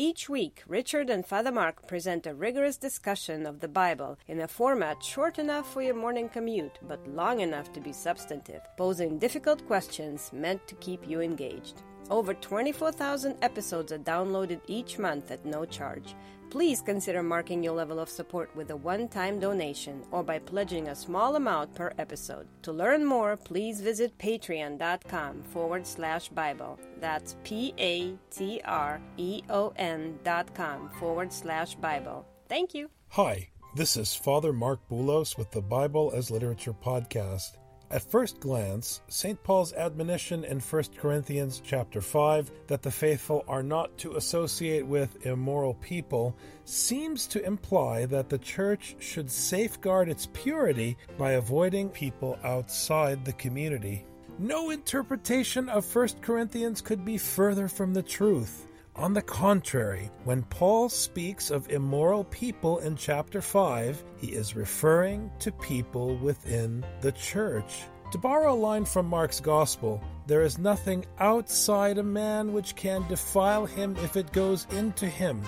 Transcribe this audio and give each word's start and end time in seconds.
Each 0.00 0.28
week, 0.28 0.62
Richard 0.68 1.10
and 1.10 1.26
Father 1.26 1.50
Marc 1.50 1.88
present 1.88 2.24
a 2.24 2.32
rigorous 2.32 2.76
discussion 2.76 3.44
of 3.44 3.58
the 3.58 3.66
Bible 3.66 4.16
in 4.28 4.40
a 4.42 4.46
format 4.46 5.02
short 5.02 5.40
enough 5.40 5.72
for 5.72 5.82
your 5.82 5.96
morning 5.96 6.28
commute, 6.28 6.78
but 6.86 7.04
long 7.08 7.40
enough 7.40 7.72
to 7.72 7.80
be 7.80 7.92
substantive, 7.92 8.62
posing 8.76 9.18
difficult 9.18 9.66
questions 9.66 10.30
meant 10.32 10.64
to 10.68 10.76
keep 10.76 11.08
you 11.08 11.20
engaged. 11.20 11.82
Over 12.10 12.34
24,000 12.34 13.36
episodes 13.42 13.92
are 13.92 13.98
downloaded 13.98 14.60
each 14.66 14.98
month 14.98 15.30
at 15.30 15.44
no 15.44 15.64
charge. 15.64 16.14
Please 16.50 16.80
consider 16.80 17.22
marking 17.22 17.62
your 17.62 17.74
level 17.74 18.00
of 18.00 18.08
support 18.08 18.54
with 18.56 18.70
a 18.70 18.76
one 18.76 19.08
time 19.08 19.38
donation 19.38 20.02
or 20.10 20.22
by 20.22 20.38
pledging 20.38 20.88
a 20.88 20.94
small 20.94 21.36
amount 21.36 21.74
per 21.74 21.92
episode. 21.98 22.46
To 22.62 22.72
learn 22.72 23.04
more, 23.04 23.36
please 23.36 23.82
visit 23.82 24.16
patreon.com 24.18 25.42
forward 25.42 25.86
slash 25.86 26.28
Bible. 26.30 26.78
That's 27.00 27.36
P 27.44 27.74
A 27.78 28.14
T 28.30 28.62
R 28.64 29.00
E 29.18 29.42
O 29.50 29.74
N 29.76 30.18
dot 30.24 30.54
com 30.54 30.88
forward 30.98 31.32
slash 31.32 31.74
Bible. 31.74 32.26
Thank 32.48 32.72
you. 32.72 32.88
Hi, 33.10 33.48
this 33.74 33.98
is 33.98 34.14
Father 34.14 34.52
Marc 34.54 34.80
Boulos 34.88 35.36
with 35.36 35.50
the 35.50 35.60
Bible 35.62 36.12
as 36.14 36.30
Literature 36.30 36.74
podcast. 36.74 37.58
At 37.90 38.02
first 38.02 38.38
glance, 38.38 39.00
St. 39.08 39.42
Paul's 39.42 39.72
admonition 39.72 40.44
in 40.44 40.60
1 40.60 40.82
Corinthians 40.98 41.62
chapter 41.64 42.02
5 42.02 42.50
that 42.66 42.82
the 42.82 42.90
faithful 42.90 43.46
are 43.48 43.62
not 43.62 43.96
to 43.98 44.16
associate 44.16 44.86
with 44.86 45.24
immoral 45.24 45.72
people 45.72 46.36
seems 46.66 47.26
to 47.28 47.42
imply 47.46 48.04
that 48.04 48.28
the 48.28 48.36
church 48.36 48.96
should 48.98 49.30
safeguard 49.30 50.10
its 50.10 50.28
purity 50.34 50.98
by 51.16 51.32
avoiding 51.32 51.88
people 51.88 52.38
outside 52.44 53.24
the 53.24 53.32
community. 53.32 54.04
No 54.38 54.68
interpretation 54.68 55.70
of 55.70 55.96
1 55.96 56.08
Corinthians 56.20 56.82
could 56.82 57.06
be 57.06 57.16
further 57.16 57.68
from 57.68 57.94
the 57.94 58.02
truth. 58.02 58.67
On 58.98 59.14
the 59.14 59.22
contrary, 59.22 60.10
when 60.24 60.42
Paul 60.42 60.88
speaks 60.88 61.52
of 61.52 61.70
immoral 61.70 62.24
people 62.24 62.78
in 62.78 62.96
chapter 62.96 63.40
5, 63.40 64.02
he 64.16 64.32
is 64.32 64.56
referring 64.56 65.30
to 65.38 65.52
people 65.52 66.16
within 66.16 66.84
the 67.00 67.12
church. 67.12 67.84
To 68.10 68.18
borrow 68.18 68.52
a 68.52 68.58
line 68.58 68.84
from 68.84 69.06
Mark's 69.06 69.38
Gospel, 69.38 70.02
there 70.26 70.42
is 70.42 70.58
nothing 70.58 71.06
outside 71.20 71.98
a 71.98 72.02
man 72.02 72.52
which 72.52 72.74
can 72.74 73.06
defile 73.06 73.66
him 73.66 73.94
if 74.02 74.16
it 74.16 74.32
goes 74.32 74.66
into 74.72 75.06
him, 75.06 75.42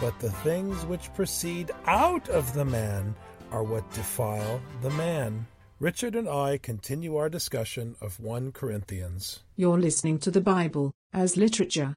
but 0.00 0.16
the 0.20 0.30
things 0.30 0.86
which 0.86 1.12
proceed 1.12 1.72
out 1.88 2.28
of 2.28 2.54
the 2.54 2.64
man 2.64 3.16
are 3.50 3.64
what 3.64 3.92
defile 3.94 4.60
the 4.80 4.90
man. 4.90 5.44
Richard 5.80 6.14
and 6.14 6.28
I 6.28 6.56
continue 6.56 7.16
our 7.16 7.28
discussion 7.28 7.96
of 8.00 8.20
1 8.20 8.52
Corinthians. 8.52 9.40
You're 9.56 9.80
listening 9.80 10.20
to 10.20 10.30
the 10.30 10.40
Bible 10.40 10.92
as 11.12 11.36
literature. 11.36 11.96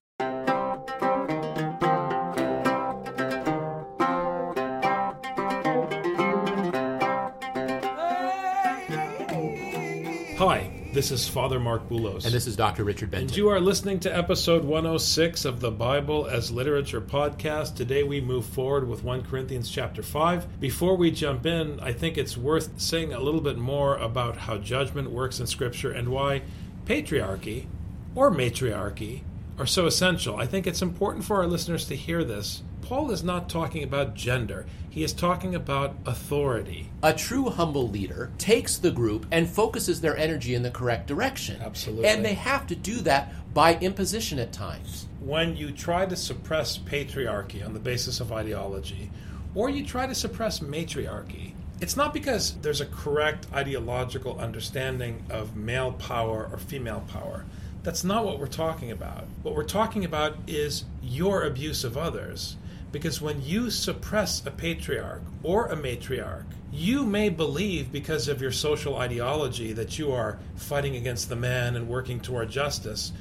Hi, 10.38 10.70
this 10.92 11.12
is 11.12 11.30
Father 11.30 11.62
Marc 11.62 11.88
Boulos. 11.88 12.26
And 12.26 12.34
this 12.34 12.46
is 12.46 12.58
Dr. 12.58 12.84
Richard 12.84 13.10
Benton. 13.10 13.30
And 13.30 13.38
you 13.38 13.48
are 13.48 13.62
listening 13.62 14.02
to 14.02 14.14
episode 14.14 14.66
106 14.66 15.46
of 15.46 15.62
the 15.62 15.72
Bible 15.72 16.28
as 16.28 16.52
Literature 16.52 17.00
podcast. 17.00 17.76
Today 17.76 18.04
we 18.04 18.20
move 18.20 18.46
forward 18.46 18.86
with 18.86 19.02
1 19.02 19.24
Corinthians 19.24 19.70
chapter 19.70 20.04
5. 20.04 20.60
Before 20.60 20.98
we 20.98 21.10
jump 21.10 21.46
in, 21.46 21.80
I 21.80 21.94
think 21.94 22.18
it's 22.18 22.36
worth 22.36 22.82
saying 22.82 23.14
a 23.14 23.20
little 23.22 23.40
bit 23.40 23.58
more 23.58 23.96
about 23.96 24.36
how 24.36 24.58
judgment 24.58 25.10
works 25.10 25.40
in 25.40 25.48
Scripture 25.48 25.92
and 25.92 26.10
why 26.10 26.42
patriarchy 26.86 27.68
or 28.14 28.30
matriarchy 28.30 29.24
are 29.58 29.66
so 29.66 29.86
essential. 29.86 30.36
I 30.36 30.48
think 30.48 30.68
it's 30.68 30.82
important 30.82 31.24
for 31.24 31.38
our 31.38 31.48
listeners 31.48 31.88
to 31.88 31.96
hear 31.96 32.26
this. 32.26 32.62
Paul 32.86 33.10
is 33.10 33.24
not 33.24 33.50
talking 33.50 33.82
about 33.82 34.14
gender, 34.14 34.68
he 34.92 35.04
is 35.04 35.12
talking 35.12 35.56
about 35.56 35.96
authority. 36.06 36.92
A 37.02 37.14
true 37.14 37.50
humble 37.50 37.90
leader 37.90 38.32
takes 38.38 38.78
the 38.78 38.92
group 38.92 39.26
and 39.32 39.50
focuses 39.50 40.02
their 40.02 40.16
energy 40.16 40.54
in 40.54 40.62
the 40.62 40.70
correct 40.70 41.08
direction. 41.08 41.60
Absolutely. 41.64 42.08
And 42.08 42.24
they 42.24 42.36
have 42.36 42.68
to 42.68 42.76
do 42.76 42.98
that 42.98 43.34
by 43.56 43.80
imposition 43.80 44.38
at 44.38 44.52
times. 44.52 45.08
When 45.20 45.58
you 45.58 45.72
try 45.72 46.06
to 46.06 46.16
suppress 46.16 46.78
patriarchy 46.78 47.66
on 47.66 47.74
the 47.74 47.80
basis 47.80 48.20
of 48.20 48.32
ideology, 48.32 49.10
or 49.56 49.72
you 49.72 49.84
try 49.84 50.06
to 50.06 50.14
suppress 50.14 50.62
matriarchy, 50.62 51.56
it's 51.82 51.98
not 51.98 52.14
because 52.14 52.54
there's 52.62 52.82
a 52.82 52.86
correct 52.86 53.48
ideological 53.52 54.38
understanding 54.40 55.24
of 55.32 55.56
male 55.56 55.94
power 55.94 56.48
or 56.52 56.60
female 56.60 57.04
power. 57.08 57.46
That's 57.82 58.04
not 58.04 58.26
what 58.26 58.38
we're 58.40 58.46
talking 58.46 58.92
about. 58.92 59.26
What 59.42 59.56
we're 59.56 59.64
talking 59.64 60.06
about 60.06 60.36
is 60.46 60.86
your 61.02 61.42
abuse 61.44 61.84
of 61.84 61.98
others. 61.98 62.58
Because 62.96 63.20
when 63.20 63.42
you 63.44 63.70
suppress 63.72 64.46
a 64.46 64.52
patriarch 64.52 65.22
or 65.44 65.66
a 65.66 65.76
matriarch, 65.76 66.46
you 66.72 67.06
may 67.06 67.28
believe 67.28 67.92
because 67.92 68.30
of 68.30 68.42
your 68.42 68.54
social 68.54 68.96
ideology 68.96 69.74
that 69.74 70.00
you 70.00 70.14
are 70.14 70.40
fighting 70.56 70.96
against 70.96 71.28
the 71.28 71.36
man 71.36 71.76
and 71.76 71.90
working 71.90 72.22
toward 72.22 72.50
justice. 72.50 73.12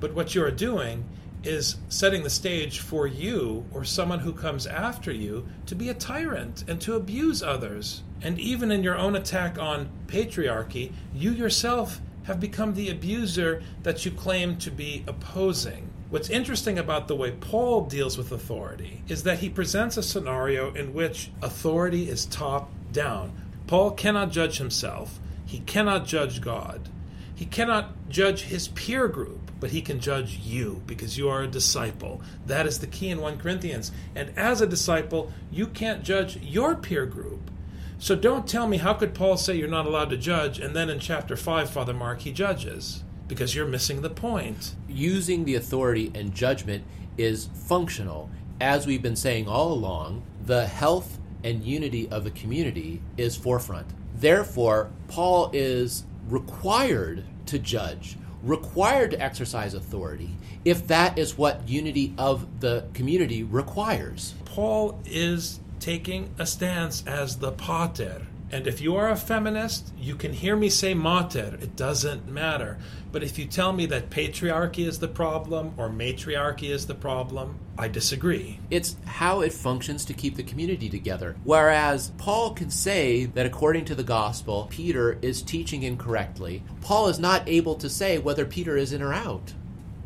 But 0.00 0.14
what 0.14 0.34
you 0.34 0.42
are 0.42 0.50
doing 0.50 1.04
is 1.44 1.76
setting 1.88 2.24
the 2.24 2.28
stage 2.28 2.80
for 2.80 3.06
you 3.06 3.64
or 3.72 3.84
someone 3.84 4.18
who 4.18 4.32
comes 4.32 4.66
after 4.66 5.12
you 5.12 5.46
to 5.66 5.76
be 5.76 5.90
a 5.90 5.94
tyrant 5.94 6.64
and 6.66 6.80
to 6.80 6.96
abuse 6.96 7.40
others. 7.40 8.02
And 8.22 8.36
even 8.36 8.72
in 8.72 8.82
your 8.82 8.98
own 8.98 9.14
attack 9.14 9.60
on 9.60 9.90
patriarchy, 10.08 10.90
you 11.14 11.30
yourself 11.30 12.00
have 12.24 12.40
become 12.40 12.74
the 12.74 12.90
abuser 12.90 13.62
that 13.84 14.04
you 14.04 14.10
claim 14.10 14.56
to 14.56 14.72
be 14.72 15.04
opposing. 15.06 15.89
What's 16.10 16.28
interesting 16.28 16.76
about 16.76 17.06
the 17.06 17.14
way 17.14 17.30
Paul 17.30 17.82
deals 17.82 18.18
with 18.18 18.32
authority 18.32 19.04
is 19.06 19.22
that 19.22 19.38
he 19.38 19.48
presents 19.48 19.96
a 19.96 20.02
scenario 20.02 20.74
in 20.74 20.92
which 20.92 21.30
authority 21.40 22.08
is 22.08 22.26
top 22.26 22.68
down. 22.90 23.30
Paul 23.68 23.92
cannot 23.92 24.32
judge 24.32 24.58
himself, 24.58 25.20
he 25.46 25.60
cannot 25.60 26.06
judge 26.06 26.40
God, 26.40 26.88
he 27.32 27.46
cannot 27.46 28.08
judge 28.08 28.42
his 28.42 28.66
peer 28.66 29.06
group, 29.06 29.52
but 29.60 29.70
he 29.70 29.80
can 29.80 30.00
judge 30.00 30.38
you 30.38 30.82
because 30.84 31.16
you 31.16 31.28
are 31.28 31.42
a 31.42 31.46
disciple. 31.46 32.22
That 32.44 32.66
is 32.66 32.80
the 32.80 32.88
key 32.88 33.10
in 33.10 33.20
1 33.20 33.38
Corinthians. 33.38 33.92
And 34.16 34.36
as 34.36 34.60
a 34.60 34.66
disciple, 34.66 35.32
you 35.52 35.68
can't 35.68 36.02
judge 36.02 36.38
your 36.38 36.74
peer 36.74 37.06
group. 37.06 37.52
So 38.00 38.16
don't 38.16 38.48
tell 38.48 38.66
me 38.66 38.78
how 38.78 38.94
could 38.94 39.14
Paul 39.14 39.36
say 39.36 39.54
you're 39.54 39.68
not 39.68 39.86
allowed 39.86 40.10
to 40.10 40.16
judge 40.16 40.58
and 40.58 40.74
then 40.74 40.90
in 40.90 40.98
chapter 40.98 41.36
5 41.36 41.70
Father 41.70 41.94
Marc 41.94 42.22
he 42.22 42.32
judges 42.32 43.04
because 43.30 43.54
you're 43.54 43.66
missing 43.66 44.02
the 44.02 44.10
point. 44.10 44.74
Using 44.86 45.44
the 45.46 45.54
authority 45.54 46.12
and 46.14 46.34
judgment 46.34 46.84
is 47.16 47.48
functional. 47.54 48.28
As 48.60 48.86
we've 48.86 49.00
been 49.00 49.16
saying 49.16 49.48
all 49.48 49.72
along, 49.72 50.22
the 50.44 50.66
health 50.66 51.18
and 51.42 51.64
unity 51.64 52.06
of 52.10 52.26
a 52.26 52.30
community 52.30 53.00
is 53.16 53.36
forefront. 53.36 53.86
Therefore, 54.16 54.90
Paul 55.08 55.50
is 55.54 56.04
required 56.28 57.24
to 57.46 57.58
judge, 57.58 58.18
required 58.42 59.12
to 59.12 59.22
exercise 59.22 59.72
authority, 59.72 60.36
if 60.64 60.86
that 60.88 61.18
is 61.18 61.38
what 61.38 61.66
unity 61.66 62.12
of 62.18 62.60
the 62.60 62.84
community 62.92 63.42
requires. 63.42 64.34
Paul 64.44 65.00
is 65.06 65.60
taking 65.78 66.34
a 66.38 66.44
stance 66.44 67.02
as 67.06 67.38
the 67.38 67.52
pater. 67.52 68.26
And 68.52 68.66
if 68.66 68.80
you 68.80 68.96
are 68.96 69.08
a 69.08 69.16
feminist, 69.16 69.92
you 69.96 70.16
can 70.16 70.32
hear 70.32 70.56
me 70.56 70.70
say 70.70 70.92
mater, 70.92 71.56
it 71.60 71.76
doesn't 71.76 72.26
matter. 72.26 72.78
But 73.12 73.22
if 73.22 73.38
you 73.38 73.44
tell 73.44 73.72
me 73.72 73.86
that 73.86 74.10
patriarchy 74.10 74.86
is 74.86 74.98
the 74.98 75.06
problem 75.06 75.74
or 75.76 75.88
matriarchy 75.88 76.70
is 76.70 76.86
the 76.86 76.94
problem, 76.94 77.58
I 77.78 77.86
disagree. 77.86 78.58
It's 78.68 78.96
how 79.04 79.42
it 79.42 79.52
functions 79.52 80.04
to 80.06 80.14
keep 80.14 80.36
the 80.36 80.42
community 80.42 80.88
together. 80.88 81.36
Whereas 81.44 82.10
Paul 82.18 82.52
can 82.52 82.70
say 82.70 83.26
that 83.26 83.46
according 83.46 83.84
to 83.86 83.94
the 83.94 84.02
gospel, 84.02 84.66
Peter 84.68 85.18
is 85.22 85.42
teaching 85.42 85.84
incorrectly, 85.84 86.64
Paul 86.80 87.06
is 87.06 87.20
not 87.20 87.48
able 87.48 87.76
to 87.76 87.88
say 87.88 88.18
whether 88.18 88.44
Peter 88.44 88.76
is 88.76 88.92
in 88.92 89.00
or 89.00 89.12
out. 89.12 89.52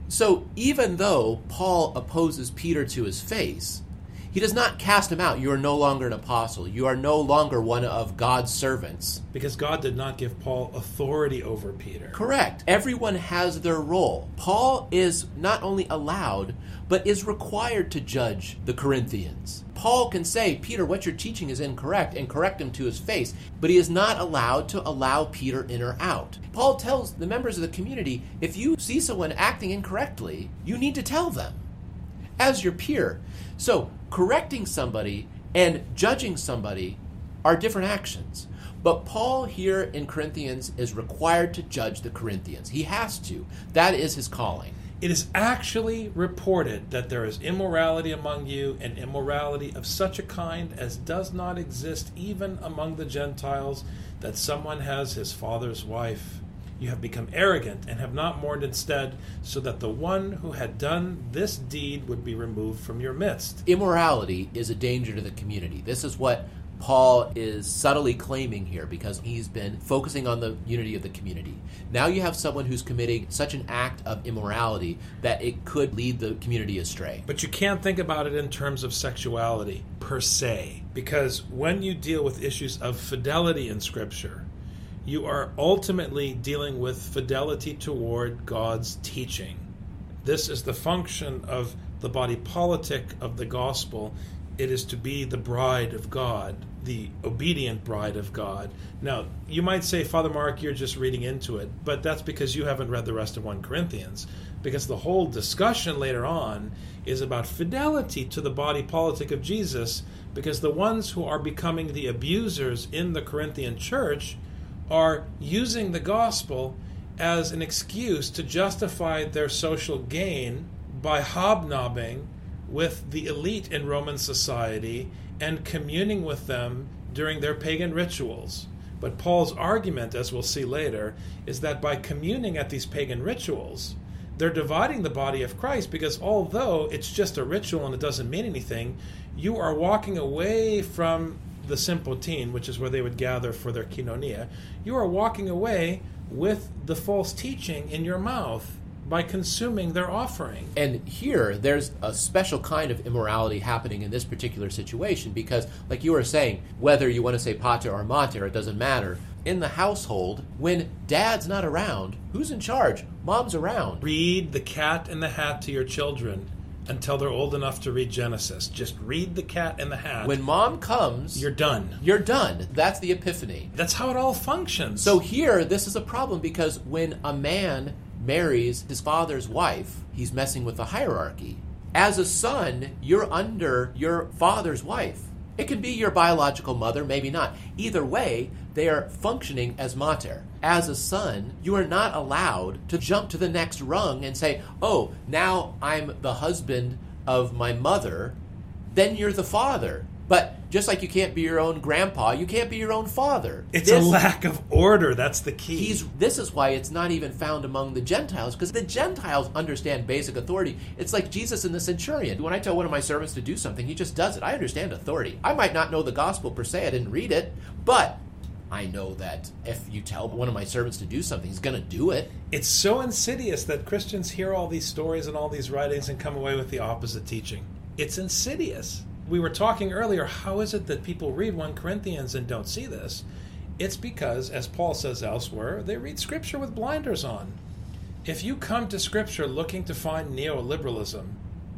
So 0.09 0.47
even 0.55 0.97
though 0.97 1.41
Paul 1.49 1.95
opposes 1.97 2.51
Peter 2.51 2.85
to 2.85 3.05
his 3.05 3.23
face, 3.23 3.83
he 4.35 4.41
does 4.41 4.53
not 4.53 4.81
cast 4.81 5.13
him 5.13 5.21
out. 5.21 5.39
You 5.39 5.53
are 5.53 5.57
no 5.57 5.77
longer 5.77 6.09
an 6.09 6.13
apostle. 6.13 6.67
You 6.67 6.87
are 6.87 6.97
no 6.97 7.21
longer 7.21 7.61
one 7.61 7.85
of 7.85 8.17
God's 8.17 8.53
servants. 8.53 9.23
Because 9.33 9.55
God 9.55 9.81
did 9.81 9.97
not 9.97 10.19
give 10.19 10.41
Paul 10.41 10.73
authority 10.75 11.41
over 11.41 11.73
Peter. 11.73 12.11
Correct. 12.13 12.65
Everyone 12.67 13.15
has 13.15 13.61
their 13.61 13.79
role. 13.79 14.29
Paul 14.37 14.89
is 14.91 15.27
not 15.37 15.63
only 15.63 15.87
allowed, 15.89 16.57
but 16.89 17.07
is 17.07 17.25
required 17.25 17.93
to 17.93 18.01
judge 18.01 18.59
the 18.65 18.75
Corinthians. 18.75 19.65
Paul 19.77 20.11
can 20.11 20.25
say, 20.25 20.57
Peter, 20.57 20.85
what 20.85 21.07
you're 21.07 21.15
teaching 21.15 21.49
is 21.49 21.61
incorrect, 21.61 22.15
and 22.15 22.29
correct 22.29 22.61
him 22.61 22.73
to 22.73 22.87
his 22.87 22.99
face, 22.99 23.35
but 23.61 23.71
he 23.71 23.77
is 23.77 23.89
not 23.89 24.19
allowed 24.19 24.69
to 24.71 24.83
allow 24.83 25.27
Peter 25.27 25.63
in 25.63 25.81
or 25.81 25.97
out. 26.01 26.39
Paul 26.53 26.75
tells 26.75 27.13
the 27.15 27.27
members 27.29 27.57
of 27.57 27.63
the 27.63 27.69
community 27.69 28.25
if 28.41 28.57
you 28.57 28.75
see 28.81 28.99
someone 28.99 29.31
acting 29.31 29.71
incorrectly, 29.71 30.51
you 30.65 30.77
need 30.77 30.97
to 30.97 31.05
tell 31.05 31.31
them 31.31 31.55
as 32.39 32.65
your 32.65 32.73
peer. 32.73 33.21
So, 33.57 33.91
correcting 34.15 34.65
somebody 34.65 35.27
and 35.57 35.83
judging 35.97 36.37
somebody 36.37 36.97
are 37.45 37.57
different 37.57 37.89
actions. 37.89 38.47
But 38.81 39.05
Paul 39.05 39.47
here 39.47 39.83
in 39.83 40.07
Corinthians 40.07 40.71
is 40.77 40.95
required 40.95 41.53
to 41.55 41.65
judge 41.65 42.03
the 42.03 42.11
Corinthians. 42.11 42.69
He 42.69 42.85
has 42.85 43.19
to. 43.31 43.45
That 43.73 43.93
is 43.93 44.15
his 44.15 44.29
calling. 44.29 44.73
It 45.01 45.11
is 45.11 45.27
actually 45.35 46.13
reported 46.15 46.93
that 46.93 47.09
there 47.09 47.25
is 47.25 47.41
immorality 47.41 48.13
among 48.13 48.47
you, 48.47 48.79
and 48.81 48.97
immorality 48.97 49.73
of 49.75 49.85
such 49.85 50.21
a 50.21 50.23
kind 50.23 50.73
as 50.79 50.97
does 50.97 51.33
not 51.33 51.59
exist 51.59 52.13
even 52.15 52.61
among 52.63 52.95
the 52.95 53.05
Gentiles, 53.05 53.83
that 54.21 54.37
someone 54.37 54.79
has 54.79 55.15
his 55.15 55.33
father's 55.33 55.85
wife. 55.85 56.39
You 56.81 56.89
have 56.91 57.01
become 57.01 57.29
arrogant 57.33 57.85
and 57.89 58.01
have 58.01 58.15
not 58.15 58.43
mourned 58.43 58.65
instead, 58.65 59.15
so 59.43 59.61
that 59.61 59.81
the 59.81 59.89
one 59.89 60.33
who 60.33 60.53
had 60.53 60.77
done 60.77 61.25
this 61.33 61.57
deed 61.57 62.09
would 62.09 62.25
be 62.25 62.35
removed 62.35 62.81
from 62.81 63.01
your 63.01 63.13
midst. 63.13 63.63
Immorality 63.67 64.51
is 64.55 64.71
a 64.71 64.75
danger 64.75 65.15
to 65.15 65.21
the 65.21 65.31
community. 65.31 65.83
This 65.87 66.05
is 66.05 66.19
what 66.19 66.49
Paul 66.81 67.33
is 67.35 67.67
subtly 67.67 68.13
claiming 68.13 68.67
here 68.67 68.85
because 68.85 69.21
he's 69.21 69.49
been 69.49 69.79
focusing 69.79 70.27
on 70.27 70.41
the 70.41 70.57
unity 70.67 70.97
of 70.97 71.03
the 71.03 71.09
community. 71.09 71.55
Now 71.93 72.07
you 72.07 72.21
have 72.21 72.37
someone 72.37 72.67
who's 72.67 72.83
committing 72.83 73.27
such 73.31 73.55
an 73.55 73.65
act 73.69 74.03
of 74.05 74.27
immorality 74.27 74.99
that 75.23 75.41
it 75.41 75.65
could 75.65 75.97
lead 75.97 76.19
the 76.19 76.35
community 76.35 76.79
astray. 76.81 77.23
But 77.27 77.43
you 77.43 77.49
can't 77.49 77.83
think 77.83 77.99
about 77.99 78.27
it 78.27 78.35
in 78.35 78.51
terms 78.51 78.85
of 78.85 78.93
sexuality 78.93 79.85
per 80.01 80.21
se, 80.21 80.83
because 80.93 81.45
when 81.45 81.83
you 81.83 81.95
deal 81.95 82.23
with 82.23 82.43
issues 82.43 82.83
of 82.83 82.99
fidelity 82.99 83.69
in 83.69 83.81
Scripture, 83.81 84.44
you 85.07 85.27
are 85.27 85.53
ultimately 85.59 86.33
dealing 86.33 86.81
with 86.81 87.01
fidelity 87.01 87.75
toward 87.75 88.47
God's 88.47 88.99
teaching. 89.03 89.57
This 90.25 90.49
is 90.49 90.63
the 90.63 90.73
function 90.73 91.45
of 91.47 91.75
the 92.01 92.09
body 92.09 92.37
politic 92.37 93.05
of 93.21 93.37
the 93.37 93.45
gospel. 93.45 94.15
It 94.57 94.71
is 94.71 94.85
to 94.87 94.97
be 94.97 95.25
the 95.25 95.37
bride 95.37 95.93
of 95.93 96.09
God, 96.09 96.57
the 96.85 97.11
obedient 97.23 97.85
bride 97.85 98.17
of 98.17 98.33
God. 98.33 98.71
Now, 99.03 99.27
you 99.47 99.61
might 99.61 99.85
say, 99.85 100.05
Father 100.05 100.31
Marc, 100.31 100.63
you're 100.63 100.73
just 100.73 100.97
reading 100.97 101.23
into 101.23 101.59
it, 101.59 101.69
but 101.85 102.03
that's 102.03 102.23
because 102.23 102.57
you 102.57 102.65
haven't 102.65 102.91
read 102.91 103.05
the 103.05 103.13
rest 103.13 103.37
of 103.37 103.45
1 103.45 103.63
Corinthians. 103.63 104.27
Because 104.63 104.87
the 104.87 104.97
whole 104.97 105.27
discussion 105.27 105.99
later 105.99 106.25
on 106.25 106.71
is 107.05 107.21
about 107.21 107.47
fidelity 107.47 108.25
to 108.27 108.41
the 108.41 108.49
body 108.49 108.83
politic 108.83 109.31
of 109.31 109.43
Jesus, 109.43 110.03
because 110.33 110.61
the 110.61 110.71
ones 110.71 111.11
who 111.11 111.25
are 111.25 111.39
becoming 111.39 111.93
the 111.93 112.07
abusers 112.07 112.89
in 112.91 113.13
the 113.13 113.21
Corinthian 113.21 113.77
church 113.77 114.39
are 114.91 115.25
using 115.41 115.93
the 115.93 116.01
gospel 116.01 116.77
as 117.19 117.53
an 117.53 117.63
excuse 117.63 118.31
to 118.31 118.43
justify 118.43 119.25
their 119.25 119.49
social 119.49 119.99
gain 119.99 120.67
by 121.01 121.21
hobnobbing 121.21 122.27
with 122.69 123.11
the 123.11 123.27
elite 123.27 123.71
in 123.73 123.87
Roman 123.87 124.19
society 124.19 125.11
and 125.41 125.65
communing 125.65 126.25
with 126.25 126.47
them 126.47 126.89
during 127.13 127.41
their 127.41 127.55
pagan 127.55 127.95
rituals. 127.95 128.67
But 129.01 129.19
Paul's 129.19 129.53
argument, 129.53 130.15
as 130.15 130.33
we'll 130.33 130.43
see 130.43 130.65
later, 130.65 131.15
is 131.47 131.61
that 131.61 131.83
by 131.83 131.97
communing 131.97 132.57
at 132.57 132.71
these 132.71 132.87
pagan 132.87 133.23
rituals, 133.23 133.95
they're 134.39 134.51
dividing 134.51 135.03
the 135.03 135.11
body 135.11 135.43
of 135.43 135.59
Christ 135.59 135.91
because 135.91 136.21
although 136.21 136.89
it's 136.91 137.13
just 137.13 137.39
a 137.39 137.45
ritual 137.45 137.87
and 137.87 137.95
it 137.95 138.01
doesn't 138.01 138.31
mean 138.31 138.47
anything, 138.47 138.97
you 139.37 139.57
are 139.57 139.75
walking 139.75 140.19
away 140.19 140.83
from 140.83 141.39
the 141.69 141.75
Sympotin, 141.75 142.53
which 142.53 142.69
is 142.69 142.79
where 142.79 142.91
they 142.91 143.03
would 143.03 143.17
gather 143.17 143.53
for 143.53 143.73
their 143.73 143.85
koinonia, 143.85 144.49
you 144.85 144.97
are 144.97 145.07
walking 145.07 145.49
away 145.49 146.03
with 146.31 146.69
the 146.87 146.97
false 146.97 147.33
teaching 147.33 147.91
in 147.91 148.05
your 148.05 148.19
mouth 148.19 148.79
by 149.07 149.23
consuming 149.23 149.93
their 149.93 150.11
offering. 150.11 150.69
And 150.77 151.07
here, 151.07 151.57
there's 151.57 151.93
a 152.03 152.15
special 152.15 152.59
kind 152.59 152.91
of 152.91 153.07
immorality 153.07 153.59
happening 153.59 154.03
in 154.03 154.11
this 154.11 154.25
particular 154.25 154.71
situation 154.71 155.33
because, 155.33 155.67
like 155.91 156.05
you 156.05 156.13
were 156.13 156.25
saying, 156.25 156.63
whether 156.81 157.09
you 157.09 157.23
want 157.23 157.35
to 157.35 157.39
say 157.39 157.55
pater 157.55 157.91
or 157.91 158.05
mater, 158.05 158.47
it 158.47 158.53
doesn't 158.53 158.79
matter. 158.79 159.19
In 159.45 159.61
the 159.61 159.69
household, 159.69 160.43
when 160.59 160.89
dad's 161.07 161.47
not 161.47 161.67
around, 161.67 162.17
who's 162.33 162.51
in 162.51 162.61
charge? 162.61 163.05
Mom's 163.25 163.55
around. 163.55 164.03
Read 164.03 164.53
The 164.53 164.61
Cat 164.61 165.11
in 165.11 165.21
the 165.21 165.29
Hat 165.29 165.61
to 165.63 165.73
your 165.73 165.85
children 165.85 166.49
until 166.89 167.19
they're 167.19 167.29
old 167.29 167.55
enough 167.55 167.81
to 167.83 167.93
read 167.93 168.11
Genesis. 168.11 168.69
Just 168.69 168.95
read 169.01 169.35
The 169.35 169.43
Cat 169.43 169.81
in 169.81 169.91
the 169.91 169.97
Hat. 169.97 170.27
When 170.27 170.43
mom 170.43 170.79
comes, 170.79 171.41
you're 171.41 171.51
done. 171.51 171.99
You're 172.03 172.19
done. 172.19 172.69
That's 172.73 173.01
the 173.01 173.13
epiphany. 173.13 173.71
That's 173.75 173.95
how 173.95 174.11
it 174.11 174.17
all 174.17 174.35
functions. 174.35 175.03
So 175.03 175.19
here, 175.19 175.65
this 175.65 175.87
is 175.87 175.97
a 175.97 176.01
problem 176.01 176.41
because 176.41 176.79
when 176.81 177.19
a 177.25 177.33
man 177.33 177.95
marries 178.25 178.85
his 178.89 179.01
father's 179.01 179.49
wife, 179.49 179.97
he's 180.13 180.33
messing 180.33 180.65
with 180.65 180.77
the 180.77 180.87
hierarchy. 180.87 181.59
As 181.95 182.19
a 182.19 182.25
son, 182.25 182.97
you're 183.01 183.33
under 183.33 183.93
your 183.95 184.27
father's 184.39 184.83
wife. 184.83 185.21
It 185.57 185.69
can 185.69 185.81
be 185.81 185.91
your 185.91 186.11
biological 186.11 186.75
mother, 186.75 187.05
maybe 187.05 187.31
not. 187.31 187.55
Either 187.77 188.05
way, 188.05 188.51
they 188.75 188.89
are 188.89 189.09
functioning 189.09 189.75
as 189.79 189.97
mater. 189.97 190.43
As 190.63 190.89
a 190.89 190.97
son, 190.97 191.55
you 191.63 191.75
are 191.77 191.87
not 191.87 192.15
allowed 192.15 192.89
to 192.89 192.99
jump 192.99 193.31
to 193.31 193.39
the 193.39 193.49
next 193.49 193.81
rung 193.81 194.25
and 194.25 194.37
say, 194.37 194.63
oh, 194.83 195.13
now 195.27 195.77
I'm 195.81 196.17
the 196.21 196.35
husband 196.35 196.99
of 197.27 197.55
my 197.55 197.73
mother, 197.73 198.35
then 198.95 199.17
you're 199.17 199.33
the 199.33 199.45
father. 199.45 200.07
But 200.27 200.71
just 200.71 200.89
like 200.89 201.03
you 201.03 201.09
can't 201.09 201.35
be 201.35 201.43
your 201.43 201.61
own 201.61 201.81
grandpa, 201.81 202.33
you 202.33 202.47
can't 202.47 202.71
be 202.71 202.79
your 202.79 202.93
own 202.93 203.07
father. 203.07 203.67
It's 203.73 203.91
this, 203.91 204.03
a 204.03 204.09
lack 204.09 204.47
of 204.47 204.61
order. 204.71 205.15
That's 205.15 205.41
the 205.41 205.53
key. 205.53 205.77
He's, 205.77 206.09
this 206.19 206.39
is 206.39 206.53
why 206.53 206.71
it's 206.71 206.91
not 206.91 207.11
even 207.11 207.31
found 207.31 207.67
among 207.67 207.93
the 207.93 208.01
Gentiles, 208.01 208.55
because 208.55 208.73
the 208.73 208.83
Gentiles 208.83 209.51
understand 209.55 210.07
basic 210.07 210.37
authority. 210.37 210.79
It's 210.97 211.13
like 211.13 211.31
Jesus 211.31 211.65
and 211.65 211.75
the 211.75 211.81
centurion. 211.81 212.43
When 212.43 212.55
I 212.55 212.59
tell 212.59 212.75
one 212.75 212.87
of 212.87 212.91
my 212.91 213.01
servants 213.01 213.35
to 213.35 213.43
do 213.43 213.57
something, 213.57 213.87
he 213.87 213.95
just 213.95 214.17
does 214.17 214.37
it. 214.39 214.43
I 214.43 214.55
understand 214.55 214.93
authority. 214.93 215.39
I 215.45 215.53
might 215.53 215.75
not 215.75 215.93
know 215.93 216.03
the 216.03 216.11
gospel 216.11 216.51
per 216.51 216.65
se, 216.65 216.87
I 216.87 216.91
didn't 216.91 217.11
read 217.11 217.31
it, 217.31 217.53
but 217.85 218.19
I 218.75 218.87
know 218.87 219.15
that 219.15 219.51
if 219.65 219.81
you 219.91 220.01
tell 220.01 220.29
one 220.29 220.49
of 220.49 220.55
my 220.55 220.65
servants 220.65 220.99
to 220.99 221.07
do 221.07 221.23
something, 221.23 221.49
he's 221.49 221.59
going 221.61 221.81
to 221.81 221.89
do 221.97 222.11
it. 222.11 222.31
It's 222.51 222.69
so 222.69 223.01
insidious 223.01 223.65
that 223.65 223.85
Christians 223.85 224.31
hear 224.31 224.53
all 224.53 224.69
these 224.69 224.87
stories 224.87 225.27
and 225.27 225.37
all 225.37 225.49
these 225.49 225.71
writings 225.71 226.09
and 226.09 226.19
come 226.19 226.37
away 226.37 226.57
with 226.57 226.71
the 226.71 226.81
opposite 226.81 227.27
teaching. 227.27 227.65
It's 227.97 228.19
insidious 228.19 229.05
we 229.29 229.41
were 229.41 229.51
talking 229.51 229.93
earlier, 229.93 230.25
how 230.25 230.61
is 230.61 230.75
it 230.75 230.87
that 230.87 231.03
people 231.03 231.33
read 231.33 231.55
1 231.55 231.75
Corinthians 231.75 232.35
and 232.35 232.47
don't 232.47 232.69
see 232.69 232.87
this? 232.87 233.25
It's 233.79 233.97
because, 233.97 234.51
as 234.51 234.67
Paul 234.67 234.95
says 234.95 235.23
elsewhere, 235.23 235.83
they 235.83 235.97
read 235.97 236.19
Scripture 236.19 236.59
with 236.59 236.75
blinders 236.75 237.25
on. 237.25 237.53
If 238.25 238.45
you 238.45 238.57
come 238.57 238.89
to 238.89 238.99
Scripture 238.99 239.47
looking 239.47 239.85
to 239.85 239.95
find 239.95 240.39
neoliberalism, 240.39 241.25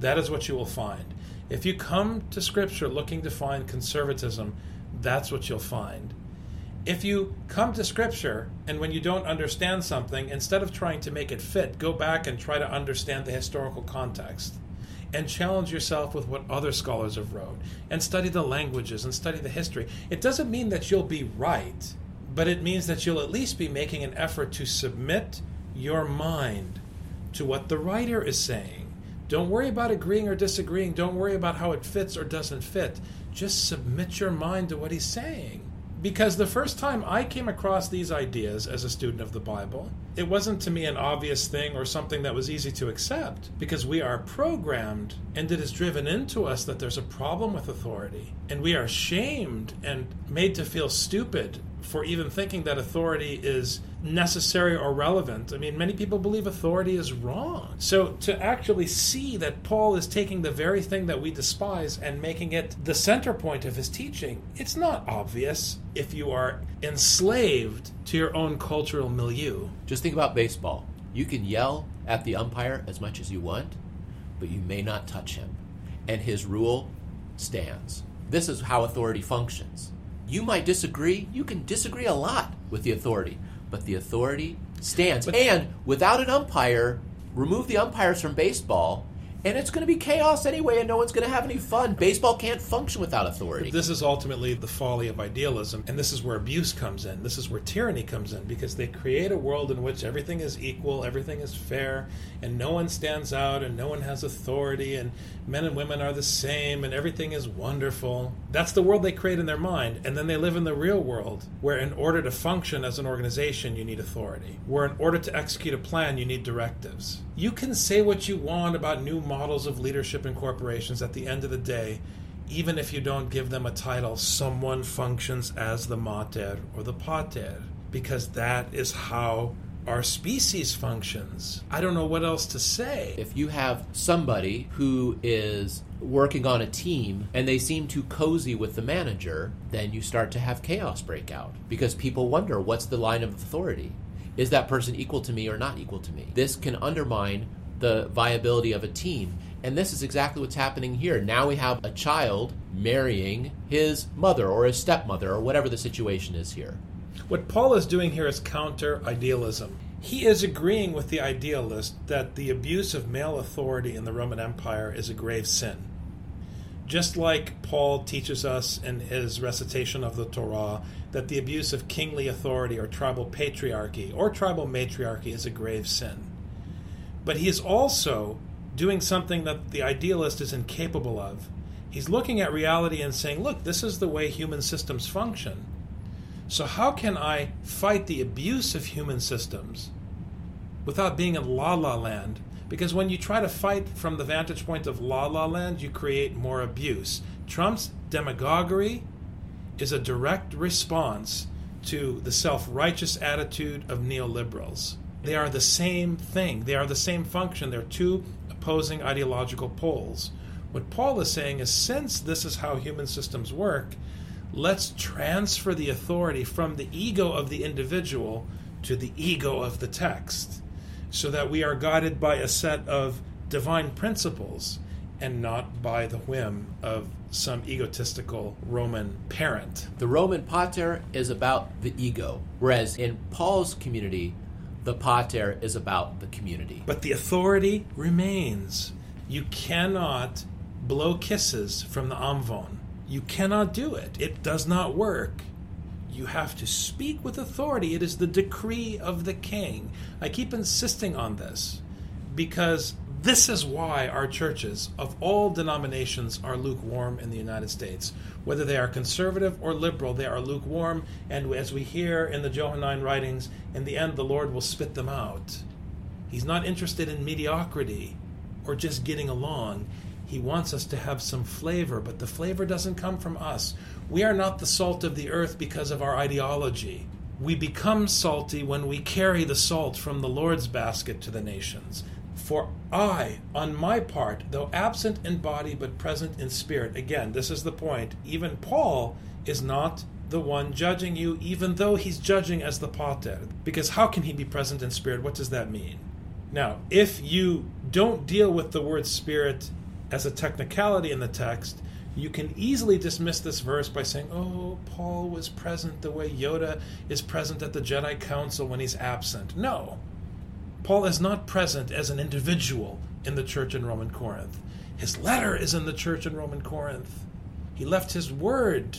that 0.00 0.18
is 0.18 0.30
what 0.30 0.48
you 0.48 0.54
will 0.54 0.66
find. 0.66 1.14
If 1.48 1.64
you 1.64 1.74
come 1.74 2.22
to 2.30 2.40
Scripture 2.40 2.88
looking 2.88 3.22
to 3.22 3.30
find 3.30 3.68
conservatism, 3.68 4.54
that's 5.00 5.30
what 5.30 5.48
you'll 5.48 5.58
find. 5.58 6.12
If 6.86 7.02
you 7.02 7.34
come 7.48 7.72
to 7.72 7.82
Scripture 7.82 8.48
and 8.68 8.78
when 8.78 8.92
you 8.92 9.00
don't 9.00 9.26
understand 9.26 9.82
something, 9.82 10.28
instead 10.28 10.62
of 10.62 10.72
trying 10.72 11.00
to 11.00 11.10
make 11.10 11.32
it 11.32 11.42
fit, 11.42 11.80
go 11.80 11.92
back 11.92 12.28
and 12.28 12.38
try 12.38 12.58
to 12.58 12.70
understand 12.70 13.24
the 13.24 13.32
historical 13.32 13.82
context 13.82 14.54
and 15.12 15.28
challenge 15.28 15.72
yourself 15.72 16.14
with 16.14 16.28
what 16.28 16.48
other 16.48 16.70
scholars 16.70 17.16
have 17.16 17.34
wrote 17.34 17.58
and 17.90 18.00
study 18.00 18.28
the 18.28 18.44
languages 18.44 19.04
and 19.04 19.12
study 19.12 19.38
the 19.38 19.48
history. 19.48 19.88
It 20.10 20.20
doesn't 20.20 20.48
mean 20.48 20.68
that 20.68 20.88
you'll 20.88 21.02
be 21.02 21.24
right, 21.24 21.92
but 22.32 22.46
it 22.46 22.62
means 22.62 22.86
that 22.86 23.04
you'll 23.04 23.20
at 23.20 23.32
least 23.32 23.58
be 23.58 23.66
making 23.66 24.04
an 24.04 24.14
effort 24.14 24.52
to 24.52 24.64
submit 24.64 25.40
your 25.74 26.04
mind 26.04 26.78
to 27.32 27.44
what 27.44 27.68
the 27.68 27.78
writer 27.78 28.22
is 28.22 28.38
saying. 28.38 28.92
Don't 29.26 29.50
worry 29.50 29.68
about 29.68 29.90
agreeing 29.90 30.28
or 30.28 30.36
disagreeing. 30.36 30.92
Don't 30.92 31.16
worry 31.16 31.34
about 31.34 31.56
how 31.56 31.72
it 31.72 31.84
fits 31.84 32.16
or 32.16 32.22
doesn't 32.22 32.62
fit. 32.62 33.00
Just 33.32 33.66
submit 33.66 34.20
your 34.20 34.30
mind 34.30 34.68
to 34.68 34.76
what 34.76 34.92
he's 34.92 35.04
saying. 35.04 35.65
Because 36.02 36.36
the 36.36 36.46
first 36.46 36.78
time 36.78 37.02
I 37.06 37.24
came 37.24 37.48
across 37.48 37.88
these 37.88 38.12
ideas 38.12 38.66
as 38.66 38.84
a 38.84 38.90
student 38.90 39.22
of 39.22 39.32
the 39.32 39.40
Bible, 39.40 39.90
it 40.14 40.28
wasn't 40.28 40.60
to 40.62 40.70
me 40.70 40.84
an 40.84 40.96
obvious 40.96 41.48
thing 41.48 41.74
or 41.74 41.84
something 41.84 42.22
that 42.22 42.34
was 42.34 42.50
easy 42.50 42.70
to 42.72 42.88
accept 42.88 43.50
because 43.58 43.86
we 43.86 44.02
are 44.02 44.18
programmed 44.18 45.14
and 45.34 45.50
it 45.50 45.58
is 45.58 45.72
driven 45.72 46.06
into 46.06 46.44
us 46.44 46.64
that 46.64 46.78
there's 46.78 46.98
a 46.98 47.02
problem 47.02 47.54
with 47.54 47.68
authority. 47.68 48.34
And 48.50 48.62
we 48.62 48.74
are 48.74 48.86
shamed 48.86 49.72
and 49.82 50.06
made 50.28 50.54
to 50.56 50.64
feel 50.64 50.90
stupid 50.90 51.58
for 51.86 52.04
even 52.04 52.28
thinking 52.28 52.64
that 52.64 52.78
authority 52.78 53.40
is 53.42 53.80
necessary 54.02 54.76
or 54.76 54.92
relevant. 54.92 55.52
I 55.52 55.58
mean, 55.58 55.78
many 55.78 55.92
people 55.92 56.18
believe 56.18 56.46
authority 56.46 56.96
is 56.96 57.12
wrong. 57.12 57.74
So 57.78 58.12
to 58.20 58.40
actually 58.42 58.86
see 58.86 59.36
that 59.38 59.62
Paul 59.62 59.96
is 59.96 60.06
taking 60.06 60.42
the 60.42 60.50
very 60.50 60.82
thing 60.82 61.06
that 61.06 61.20
we 61.20 61.30
despise 61.30 61.98
and 61.98 62.20
making 62.20 62.52
it 62.52 62.76
the 62.84 62.94
center 62.94 63.32
point 63.32 63.64
of 63.64 63.76
his 63.76 63.88
teaching, 63.88 64.42
it's 64.56 64.76
not 64.76 65.08
obvious 65.08 65.78
if 65.94 66.12
you 66.12 66.30
are 66.30 66.60
enslaved 66.82 67.90
to 68.06 68.16
your 68.16 68.34
own 68.36 68.58
cultural 68.58 69.08
milieu. 69.08 69.68
Just 69.86 70.02
think 70.02 70.14
about 70.14 70.34
baseball. 70.34 70.86
You 71.14 71.24
can 71.24 71.44
yell 71.44 71.86
at 72.06 72.24
the 72.24 72.36
umpire 72.36 72.84
as 72.86 73.00
much 73.00 73.20
as 73.20 73.32
you 73.32 73.40
want, 73.40 73.74
but 74.38 74.50
you 74.50 74.60
may 74.60 74.82
not 74.82 75.08
touch 75.08 75.36
him. 75.36 75.56
And 76.06 76.20
his 76.20 76.44
rule 76.46 76.90
stands. 77.36 78.02
This 78.28 78.48
is 78.48 78.60
how 78.60 78.84
authority 78.84 79.22
functions. 79.22 79.92
You 80.28 80.42
might 80.42 80.64
disagree. 80.64 81.28
You 81.32 81.44
can 81.44 81.64
disagree 81.64 82.06
a 82.06 82.14
lot 82.14 82.52
with 82.70 82.82
the 82.82 82.92
authority, 82.92 83.38
but 83.70 83.84
the 83.84 83.94
authority 83.94 84.56
stands. 84.80 85.26
But, 85.26 85.36
and 85.36 85.68
without 85.84 86.20
an 86.20 86.30
umpire, 86.30 87.00
remove 87.34 87.68
the 87.68 87.78
umpires 87.78 88.20
from 88.20 88.34
baseball, 88.34 89.06
And 89.46 89.56
it's 89.56 89.70
going 89.70 89.82
to 89.82 89.86
be 89.86 89.94
chaos 89.94 90.44
anyway, 90.44 90.80
and 90.80 90.88
no 90.88 90.96
one's 90.96 91.12
going 91.12 91.24
to 91.24 91.32
have 91.32 91.44
any 91.44 91.56
fun. 91.56 91.94
Baseball 91.94 92.36
can't 92.36 92.60
function 92.60 93.00
without 93.00 93.28
authority. 93.28 93.70
This 93.70 93.88
is 93.88 94.02
ultimately 94.02 94.54
the 94.54 94.66
folly 94.66 95.06
of 95.06 95.20
idealism, 95.20 95.84
and 95.86 95.96
this 95.96 96.12
is 96.12 96.20
where 96.20 96.34
abuse 96.34 96.72
comes 96.72 97.04
in. 97.04 97.22
This 97.22 97.38
is 97.38 97.48
where 97.48 97.60
tyranny 97.60 98.02
comes 98.02 98.32
in, 98.32 98.42
because 98.42 98.74
they 98.74 98.88
create 98.88 99.30
a 99.30 99.38
world 99.38 99.70
in 99.70 99.84
which 99.84 100.02
everything 100.02 100.40
is 100.40 100.58
equal, 100.58 101.04
everything 101.04 101.42
is 101.42 101.54
fair, 101.54 102.08
and 102.42 102.58
no 102.58 102.72
one 102.72 102.88
stands 102.88 103.32
out, 103.32 103.62
and 103.62 103.76
no 103.76 103.86
one 103.86 104.00
has 104.00 104.24
authority, 104.24 104.96
and 104.96 105.12
men 105.46 105.64
and 105.64 105.76
women 105.76 106.02
are 106.02 106.12
the 106.12 106.24
same, 106.24 106.82
and 106.82 106.92
everything 106.92 107.30
is 107.30 107.46
wonderful. 107.46 108.34
That's 108.50 108.72
the 108.72 108.82
world 108.82 109.04
they 109.04 109.12
create 109.12 109.38
in 109.38 109.46
their 109.46 109.56
mind, 109.56 110.00
and 110.04 110.16
then 110.16 110.26
they 110.26 110.36
live 110.36 110.56
in 110.56 110.64
the 110.64 110.74
real 110.74 111.00
world, 111.00 111.44
where 111.60 111.78
in 111.78 111.92
order 111.92 112.20
to 112.20 112.32
function 112.32 112.84
as 112.84 112.98
an 112.98 113.06
organization, 113.06 113.76
you 113.76 113.84
need 113.84 114.00
authority. 114.00 114.58
Where 114.66 114.86
in 114.86 114.96
order 114.98 115.18
to 115.18 115.36
execute 115.36 115.72
a 115.72 115.78
plan, 115.78 116.18
you 116.18 116.24
need 116.24 116.42
directives. 116.42 117.22
You 117.38 117.52
can 117.52 117.74
say 117.74 118.00
what 118.00 118.30
you 118.30 118.38
want 118.38 118.76
about 118.76 119.02
new 119.02 119.20
models 119.20 119.66
of 119.66 119.78
leadership 119.78 120.24
in 120.24 120.34
corporations 120.34 121.02
at 121.02 121.12
the 121.12 121.26
end 121.26 121.44
of 121.44 121.50
the 121.50 121.58
day, 121.58 122.00
even 122.48 122.78
if 122.78 122.94
you 122.94 123.02
don't 123.02 123.28
give 123.28 123.50
them 123.50 123.66
a 123.66 123.72
title, 123.72 124.16
someone 124.16 124.82
functions 124.82 125.52
as 125.54 125.86
the 125.86 125.98
mater 125.98 126.60
or 126.74 126.82
the 126.82 126.94
pater, 126.94 127.62
because 127.90 128.28
that 128.28 128.72
is 128.72 128.92
how 128.92 129.54
our 129.86 130.02
species 130.02 130.74
functions. 130.74 131.62
I 131.70 131.82
don't 131.82 131.92
know 131.92 132.06
what 132.06 132.24
else 132.24 132.46
to 132.46 132.58
say. 132.58 133.14
If 133.18 133.36
you 133.36 133.48
have 133.48 133.84
somebody 133.92 134.68
who 134.72 135.18
is 135.22 135.82
working 136.00 136.46
on 136.46 136.62
a 136.62 136.66
team 136.66 137.28
and 137.34 137.46
they 137.46 137.58
seem 137.58 137.86
too 137.86 138.04
cozy 138.04 138.54
with 138.54 138.76
the 138.76 138.82
manager, 138.82 139.52
then 139.72 139.92
you 139.92 140.00
start 140.00 140.30
to 140.30 140.38
have 140.38 140.62
chaos 140.62 141.02
break 141.02 141.30
out 141.30 141.54
because 141.68 141.94
people 141.94 142.30
wonder 142.30 142.58
what's 142.58 142.86
the 142.86 142.96
line 142.96 143.22
of 143.22 143.34
authority? 143.34 143.92
Is 144.36 144.50
that 144.50 144.68
person 144.68 144.94
equal 144.94 145.20
to 145.22 145.32
me 145.32 145.48
or 145.48 145.56
not 145.56 145.78
equal 145.78 146.00
to 146.00 146.12
me? 146.12 146.28
This 146.34 146.56
can 146.56 146.76
undermine 146.76 147.46
the 147.78 148.08
viability 148.08 148.72
of 148.72 148.84
a 148.84 148.88
team. 148.88 149.38
And 149.62 149.76
this 149.76 149.92
is 149.92 150.02
exactly 150.02 150.42
what's 150.42 150.54
happening 150.54 150.94
here. 150.94 151.20
Now 151.20 151.48
we 151.48 151.56
have 151.56 151.84
a 151.84 151.90
child 151.90 152.52
marrying 152.74 153.50
his 153.68 154.06
mother 154.14 154.48
or 154.48 154.64
his 154.64 154.78
stepmother 154.78 155.30
or 155.32 155.40
whatever 155.40 155.68
the 155.68 155.78
situation 155.78 156.34
is 156.34 156.52
here. 156.52 156.78
What 157.28 157.48
Paul 157.48 157.74
is 157.74 157.86
doing 157.86 158.12
here 158.12 158.26
is 158.26 158.38
counter 158.38 159.02
idealism. 159.04 159.76
He 160.00 160.26
is 160.26 160.42
agreeing 160.42 160.92
with 160.92 161.08
the 161.08 161.20
idealist 161.20 161.94
that 162.06 162.36
the 162.36 162.50
abuse 162.50 162.94
of 162.94 163.08
male 163.08 163.38
authority 163.38 163.96
in 163.96 164.04
the 164.04 164.12
Roman 164.12 164.38
Empire 164.38 164.92
is 164.94 165.08
a 165.08 165.14
grave 165.14 165.48
sin. 165.48 165.76
Just 166.86 167.16
like 167.16 167.60
Paul 167.62 168.04
teaches 168.04 168.44
us 168.44 168.80
in 168.82 169.00
his 169.00 169.40
recitation 169.40 170.04
of 170.04 170.16
the 170.16 170.24
Torah 170.24 170.82
that 171.10 171.28
the 171.28 171.38
abuse 171.38 171.72
of 171.72 171.88
kingly 171.88 172.28
authority 172.28 172.78
or 172.78 172.86
tribal 172.86 173.26
patriarchy 173.26 174.14
or 174.14 174.30
tribal 174.30 174.66
matriarchy 174.66 175.32
is 175.32 175.44
a 175.44 175.50
grave 175.50 175.88
sin. 175.88 176.22
But 177.24 177.38
he 177.38 177.48
is 177.48 177.58
also 177.58 178.38
doing 178.76 179.00
something 179.00 179.44
that 179.44 179.70
the 179.70 179.82
idealist 179.82 180.40
is 180.40 180.52
incapable 180.52 181.18
of. 181.18 181.48
He's 181.90 182.08
looking 182.08 182.40
at 182.40 182.52
reality 182.52 183.02
and 183.02 183.14
saying, 183.14 183.42
look, 183.42 183.64
this 183.64 183.82
is 183.82 183.98
the 183.98 184.08
way 184.08 184.28
human 184.28 184.62
systems 184.62 185.08
function. 185.08 185.64
So, 186.48 186.66
how 186.66 186.92
can 186.92 187.16
I 187.16 187.48
fight 187.64 188.06
the 188.06 188.20
abuse 188.20 188.76
of 188.76 188.84
human 188.86 189.18
systems 189.18 189.90
without 190.84 191.16
being 191.16 191.34
in 191.34 191.48
la 191.48 191.74
la 191.74 191.96
land? 191.96 192.38
Because 192.68 192.92
when 192.92 193.10
you 193.10 193.18
try 193.18 193.40
to 193.40 193.48
fight 193.48 193.88
from 193.88 194.16
the 194.16 194.24
vantage 194.24 194.66
point 194.66 194.86
of 194.86 195.00
la 195.00 195.26
la 195.26 195.46
land, 195.46 195.80
you 195.80 195.90
create 195.90 196.34
more 196.34 196.62
abuse. 196.62 197.22
Trump's 197.46 197.90
demagoguery 198.10 199.04
is 199.78 199.92
a 199.92 199.98
direct 199.98 200.52
response 200.54 201.46
to 201.84 202.20
the 202.24 202.32
self 202.32 202.66
righteous 202.70 203.20
attitude 203.22 203.88
of 203.88 204.00
neoliberals. 204.00 204.96
They 205.22 205.36
are 205.36 205.48
the 205.48 205.60
same 205.60 206.16
thing, 206.16 206.64
they 206.64 206.74
are 206.74 206.86
the 206.86 206.96
same 206.96 207.24
function. 207.24 207.70
They're 207.70 207.82
two 207.82 208.24
opposing 208.50 209.02
ideological 209.02 209.68
poles. 209.68 210.32
What 210.72 210.90
Paul 210.90 211.20
is 211.20 211.30
saying 211.30 211.60
is 211.60 211.70
since 211.70 212.18
this 212.18 212.44
is 212.44 212.56
how 212.56 212.76
human 212.76 213.06
systems 213.06 213.52
work, 213.52 213.94
let's 214.52 214.92
transfer 214.96 215.74
the 215.74 215.90
authority 215.90 216.42
from 216.42 216.74
the 216.74 216.88
ego 216.90 217.30
of 217.30 217.48
the 217.48 217.62
individual 217.62 218.46
to 218.82 218.96
the 218.96 219.12
ego 219.16 219.62
of 219.62 219.78
the 219.78 219.86
text 219.86 220.62
so 221.16 221.30
that 221.30 221.50
we 221.50 221.64
are 221.64 221.74
guided 221.74 222.20
by 222.20 222.36
a 222.36 222.46
set 222.46 222.86
of 222.86 223.22
divine 223.48 223.90
principles 223.92 224.78
and 225.18 225.40
not 225.40 225.80
by 225.80 226.06
the 226.06 226.18
whim 226.18 226.66
of 226.82 227.08
some 227.30 227.62
egotistical 227.66 228.54
Roman 228.66 229.16
parent. 229.30 229.88
The 229.96 230.06
Roman 230.06 230.42
pater 230.42 231.02
is 231.14 231.30
about 231.30 231.80
the 231.80 231.94
ego, 231.96 232.42
whereas 232.58 232.98
in 232.98 233.16
Paul's 233.30 233.72
community, 233.72 234.34
the 234.84 234.92
pater 234.92 235.58
is 235.62 235.74
about 235.74 236.20
the 236.20 236.26
community. 236.26 236.82
But 236.84 237.00
the 237.00 237.12
authority 237.12 237.86
remains. 237.96 238.92
You 239.26 239.44
cannot 239.44 240.44
blow 240.82 241.14
kisses 241.14 241.82
from 241.82 242.10
the 242.10 242.16
amvon. 242.16 242.76
You 243.08 243.22
cannot 243.22 243.72
do 243.72 243.94
it. 243.94 244.20
It 244.20 244.42
does 244.42 244.66
not 244.66 244.94
work. 244.94 245.42
You 246.16 246.24
have 246.24 246.56
to 246.56 246.66
speak 246.66 247.22
with 247.22 247.36
authority. 247.36 247.94
It 247.94 248.02
is 248.02 248.16
the 248.16 248.26
decree 248.26 248.98
of 248.98 249.26
the 249.26 249.34
king. 249.34 249.90
I 250.18 250.30
keep 250.30 250.54
insisting 250.54 251.14
on 251.14 251.36
this 251.36 251.82
because 252.34 252.94
this 253.20 253.50
is 253.50 253.66
why 253.66 254.08
our 254.08 254.26
churches 254.26 254.88
of 254.98 255.14
all 255.20 255.50
denominations 255.50 256.40
are 256.42 256.56
lukewarm 256.56 257.18
in 257.18 257.28
the 257.28 257.36
United 257.36 257.68
States. 257.68 258.14
Whether 258.46 258.64
they 258.64 258.78
are 258.78 258.88
conservative 258.88 259.58
or 259.60 259.74
liberal, 259.74 260.14
they 260.14 260.24
are 260.24 260.40
lukewarm, 260.40 261.04
and 261.28 261.52
as 261.54 261.70
we 261.70 261.82
hear 261.82 262.24
in 262.24 262.40
the 262.40 262.48
Johannine 262.48 263.02
writings, 263.02 263.50
in 263.74 263.84
the 263.84 263.98
end 263.98 264.16
the 264.16 264.24
Lord 264.24 264.54
will 264.54 264.62
spit 264.62 264.94
them 264.94 265.10
out. 265.10 265.58
He's 266.30 266.46
not 266.46 266.64
interested 266.64 267.10
in 267.10 267.26
mediocrity 267.26 268.16
or 268.66 268.74
just 268.74 269.04
getting 269.04 269.28
along. 269.28 269.86
He 270.26 270.38
wants 270.38 270.72
us 270.72 270.84
to 270.86 270.96
have 270.96 271.20
some 271.20 271.44
flavor, 271.44 272.00
but 272.00 272.18
the 272.18 272.26
flavor 272.26 272.64
doesn't 272.64 272.96
come 272.96 273.18
from 273.18 273.36
us. 273.36 273.74
We 274.08 274.22
are 274.22 274.34
not 274.34 274.58
the 274.58 274.66
salt 274.66 275.02
of 275.02 275.16
the 275.16 275.30
earth 275.30 275.58
because 275.58 275.90
of 275.90 276.00
our 276.00 276.16
ideology. 276.16 277.06
We 277.40 277.54
become 277.54 278.06
salty 278.06 278.62
when 278.62 278.86
we 278.86 278.98
carry 279.00 279.44
the 279.44 279.56
salt 279.56 279.96
from 279.96 280.20
the 280.20 280.28
Lord's 280.28 280.68
basket 280.68 281.20
to 281.22 281.30
the 281.30 281.40
nations. 281.40 282.04
For 282.34 282.70
I, 282.92 283.40
on 283.54 283.74
my 283.74 283.98
part, 283.98 284.44
though 284.52 284.70
absent 284.72 285.18
in 285.26 285.38
body 285.38 285.74
but 285.74 285.98
present 285.98 286.38
in 286.38 286.50
spirit, 286.50 286.96
again, 286.96 287.32
this 287.32 287.50
is 287.50 287.64
the 287.64 287.72
point, 287.72 288.14
even 288.24 288.58
Paul 288.58 289.16
is 289.44 289.60
not 289.60 290.04
the 290.28 290.40
one 290.40 290.72
judging 290.72 291.16
you, 291.16 291.38
even 291.40 291.74
though 291.74 291.96
he's 291.96 292.18
judging 292.18 292.62
as 292.62 292.78
the 292.78 292.88
pater. 292.88 293.40
Because 293.64 293.90
how 293.90 294.06
can 294.06 294.22
he 294.22 294.32
be 294.32 294.44
present 294.44 294.82
in 294.82 294.90
spirit? 294.90 295.22
What 295.22 295.34
does 295.34 295.50
that 295.50 295.70
mean? 295.70 295.98
Now, 296.52 296.78
if 296.90 297.20
you 297.22 297.68
don't 297.90 298.26
deal 298.26 298.52
with 298.52 298.70
the 298.70 298.82
word 298.82 299.06
spirit 299.06 299.70
as 300.10 300.24
a 300.24 300.30
technicality 300.30 301.10
in 301.10 301.18
the 301.20 301.28
text, 301.28 301.82
you 302.16 302.30
can 302.30 302.54
easily 302.56 302.96
dismiss 302.96 303.40
this 303.40 303.60
verse 303.60 303.90
by 303.90 304.02
saying, 304.02 304.30
oh, 304.32 304.78
Paul 304.86 305.28
was 305.28 305.50
present 305.50 306.00
the 306.00 306.10
way 306.10 306.30
Yoda 306.30 306.80
is 307.10 307.20
present 307.20 307.62
at 307.62 307.74
the 307.74 307.80
Jedi 307.80 308.18
Council 308.18 308.66
when 308.66 308.80
he's 308.80 308.96
absent. 308.96 309.54
No. 309.56 309.98
Paul 310.82 311.04
is 311.04 311.20
not 311.20 311.46
present 311.46 311.90
as 311.90 312.08
an 312.08 312.18
individual 312.18 312.98
in 313.24 313.34
the 313.34 313.44
church 313.44 313.74
in 313.74 313.84
Roman 313.84 314.10
Corinth. 314.10 314.58
His 314.96 315.18
letter 315.18 315.54
is 315.54 315.74
in 315.74 315.84
the 315.84 315.92
church 315.92 316.24
in 316.24 316.34
Roman 316.34 316.62
Corinth. 316.62 317.24
He 317.74 317.84
left 317.84 318.12
his 318.12 318.32
word. 318.32 318.98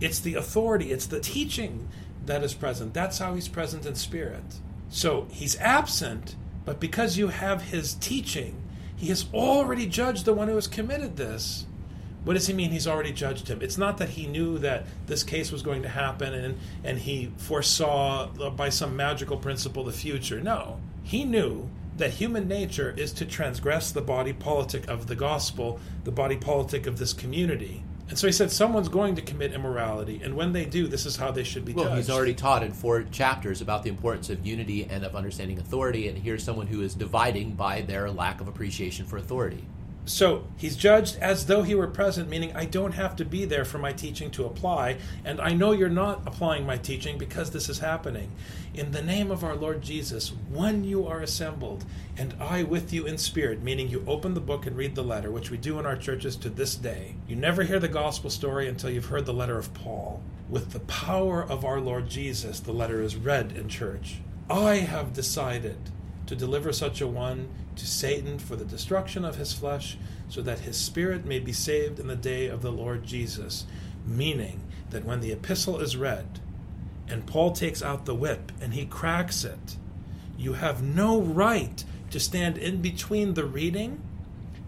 It's 0.00 0.20
the 0.20 0.34
authority, 0.34 0.90
it's 0.90 1.06
the 1.06 1.20
teaching 1.20 1.88
that 2.24 2.42
is 2.42 2.54
present. 2.54 2.94
That's 2.94 3.18
how 3.18 3.34
he's 3.34 3.48
present 3.48 3.84
in 3.84 3.94
spirit. 3.94 4.44
So 4.88 5.26
he's 5.30 5.58
absent, 5.58 6.36
but 6.64 6.80
because 6.80 7.18
you 7.18 7.28
have 7.28 7.62
his 7.62 7.94
teaching, 7.94 8.62
he 8.96 9.08
has 9.08 9.26
already 9.34 9.86
judged 9.86 10.24
the 10.24 10.32
one 10.32 10.48
who 10.48 10.54
has 10.54 10.66
committed 10.66 11.16
this. 11.16 11.66
What 12.24 12.34
does 12.34 12.46
he 12.46 12.52
mean 12.52 12.70
he's 12.70 12.86
already 12.86 13.12
judged 13.12 13.48
him? 13.48 13.62
It's 13.62 13.78
not 13.78 13.98
that 13.98 14.10
he 14.10 14.26
knew 14.26 14.58
that 14.58 14.86
this 15.06 15.22
case 15.22 15.50
was 15.50 15.62
going 15.62 15.82
to 15.82 15.88
happen 15.88 16.34
and, 16.34 16.58
and 16.84 16.98
he 16.98 17.32
foresaw 17.36 18.26
by 18.50 18.68
some 18.68 18.96
magical 18.96 19.36
principle 19.36 19.84
the 19.84 19.92
future. 19.92 20.40
No. 20.40 20.80
He 21.02 21.24
knew 21.24 21.70
that 21.96 22.10
human 22.12 22.48
nature 22.48 22.94
is 22.96 23.12
to 23.14 23.26
transgress 23.26 23.90
the 23.90 24.00
body 24.00 24.32
politic 24.32 24.88
of 24.88 25.06
the 25.06 25.16
gospel, 25.16 25.80
the 26.04 26.12
body 26.12 26.36
politic 26.36 26.86
of 26.86 26.98
this 26.98 27.12
community. 27.12 27.84
And 28.08 28.18
so 28.18 28.26
he 28.26 28.32
said, 28.32 28.50
someone's 28.50 28.88
going 28.88 29.16
to 29.16 29.22
commit 29.22 29.52
immorality, 29.52 30.20
and 30.24 30.34
when 30.34 30.52
they 30.52 30.64
do, 30.64 30.86
this 30.86 31.04
is 31.04 31.16
how 31.16 31.30
they 31.30 31.44
should 31.44 31.66
be 31.66 31.74
well, 31.74 31.86
judged. 31.86 31.96
he's 31.96 32.10
already 32.10 32.32
taught 32.32 32.62
in 32.62 32.72
four 32.72 33.02
chapters 33.02 33.60
about 33.60 33.82
the 33.82 33.90
importance 33.90 34.30
of 34.30 34.46
unity 34.46 34.86
and 34.88 35.04
of 35.04 35.14
understanding 35.14 35.58
authority, 35.58 36.08
and 36.08 36.16
here's 36.16 36.42
someone 36.42 36.66
who 36.66 36.80
is 36.80 36.94
dividing 36.94 37.52
by 37.52 37.82
their 37.82 38.10
lack 38.10 38.40
of 38.40 38.48
appreciation 38.48 39.04
for 39.04 39.18
authority. 39.18 39.66
So 40.08 40.46
he's 40.56 40.74
judged 40.74 41.18
as 41.20 41.44
though 41.44 41.62
he 41.62 41.74
were 41.74 41.86
present, 41.86 42.30
meaning 42.30 42.56
I 42.56 42.64
don't 42.64 42.92
have 42.92 43.14
to 43.16 43.26
be 43.26 43.44
there 43.44 43.66
for 43.66 43.76
my 43.76 43.92
teaching 43.92 44.30
to 44.32 44.46
apply, 44.46 44.96
and 45.22 45.38
I 45.38 45.52
know 45.52 45.72
you're 45.72 45.90
not 45.90 46.22
applying 46.26 46.64
my 46.64 46.78
teaching 46.78 47.18
because 47.18 47.50
this 47.50 47.68
is 47.68 47.80
happening. 47.80 48.32
In 48.72 48.92
the 48.92 49.02
name 49.02 49.30
of 49.30 49.44
our 49.44 49.54
Lord 49.54 49.82
Jesus, 49.82 50.32
when 50.48 50.82
you 50.82 51.06
are 51.06 51.20
assembled, 51.20 51.84
and 52.16 52.34
I 52.40 52.62
with 52.62 52.90
you 52.90 53.04
in 53.04 53.18
spirit, 53.18 53.62
meaning 53.62 53.90
you 53.90 54.02
open 54.06 54.32
the 54.32 54.40
book 54.40 54.64
and 54.64 54.78
read 54.78 54.94
the 54.94 55.04
letter, 55.04 55.30
which 55.30 55.50
we 55.50 55.58
do 55.58 55.78
in 55.78 55.84
our 55.84 55.96
churches 55.96 56.36
to 56.36 56.48
this 56.48 56.74
day. 56.74 57.14
You 57.28 57.36
never 57.36 57.62
hear 57.62 57.78
the 57.78 57.86
gospel 57.86 58.30
story 58.30 58.66
until 58.66 58.88
you've 58.88 59.06
heard 59.06 59.26
the 59.26 59.34
letter 59.34 59.58
of 59.58 59.74
Paul. 59.74 60.22
With 60.48 60.72
the 60.72 60.80
power 60.80 61.42
of 61.42 61.66
our 61.66 61.82
Lord 61.82 62.08
Jesus, 62.08 62.60
the 62.60 62.72
letter 62.72 63.02
is 63.02 63.16
read 63.16 63.52
in 63.52 63.68
church. 63.68 64.20
I 64.48 64.76
have 64.76 65.12
decided 65.12 65.90
to 66.28 66.36
deliver 66.36 66.72
such 66.72 67.00
a 67.00 67.06
one 67.06 67.48
to 67.74 67.86
Satan 67.86 68.38
for 68.38 68.54
the 68.54 68.64
destruction 68.64 69.24
of 69.24 69.36
his 69.36 69.54
flesh, 69.54 69.96
so 70.28 70.42
that 70.42 70.60
his 70.60 70.76
spirit 70.76 71.24
may 71.24 71.38
be 71.38 71.52
saved 71.52 71.98
in 71.98 72.06
the 72.06 72.16
day 72.16 72.46
of 72.46 72.60
the 72.60 72.70
Lord 72.70 73.02
Jesus. 73.04 73.64
Meaning 74.06 74.60
that 74.90 75.04
when 75.04 75.20
the 75.20 75.32
epistle 75.32 75.80
is 75.80 75.96
read, 75.96 76.38
and 77.08 77.26
Paul 77.26 77.52
takes 77.52 77.82
out 77.82 78.04
the 78.04 78.14
whip 78.14 78.52
and 78.60 78.74
he 78.74 78.84
cracks 78.84 79.42
it, 79.42 79.76
you 80.36 80.52
have 80.52 80.82
no 80.82 81.18
right 81.18 81.82
to 82.10 82.20
stand 82.20 82.58
in 82.58 82.82
between 82.82 83.32
the 83.32 83.46
reading 83.46 84.02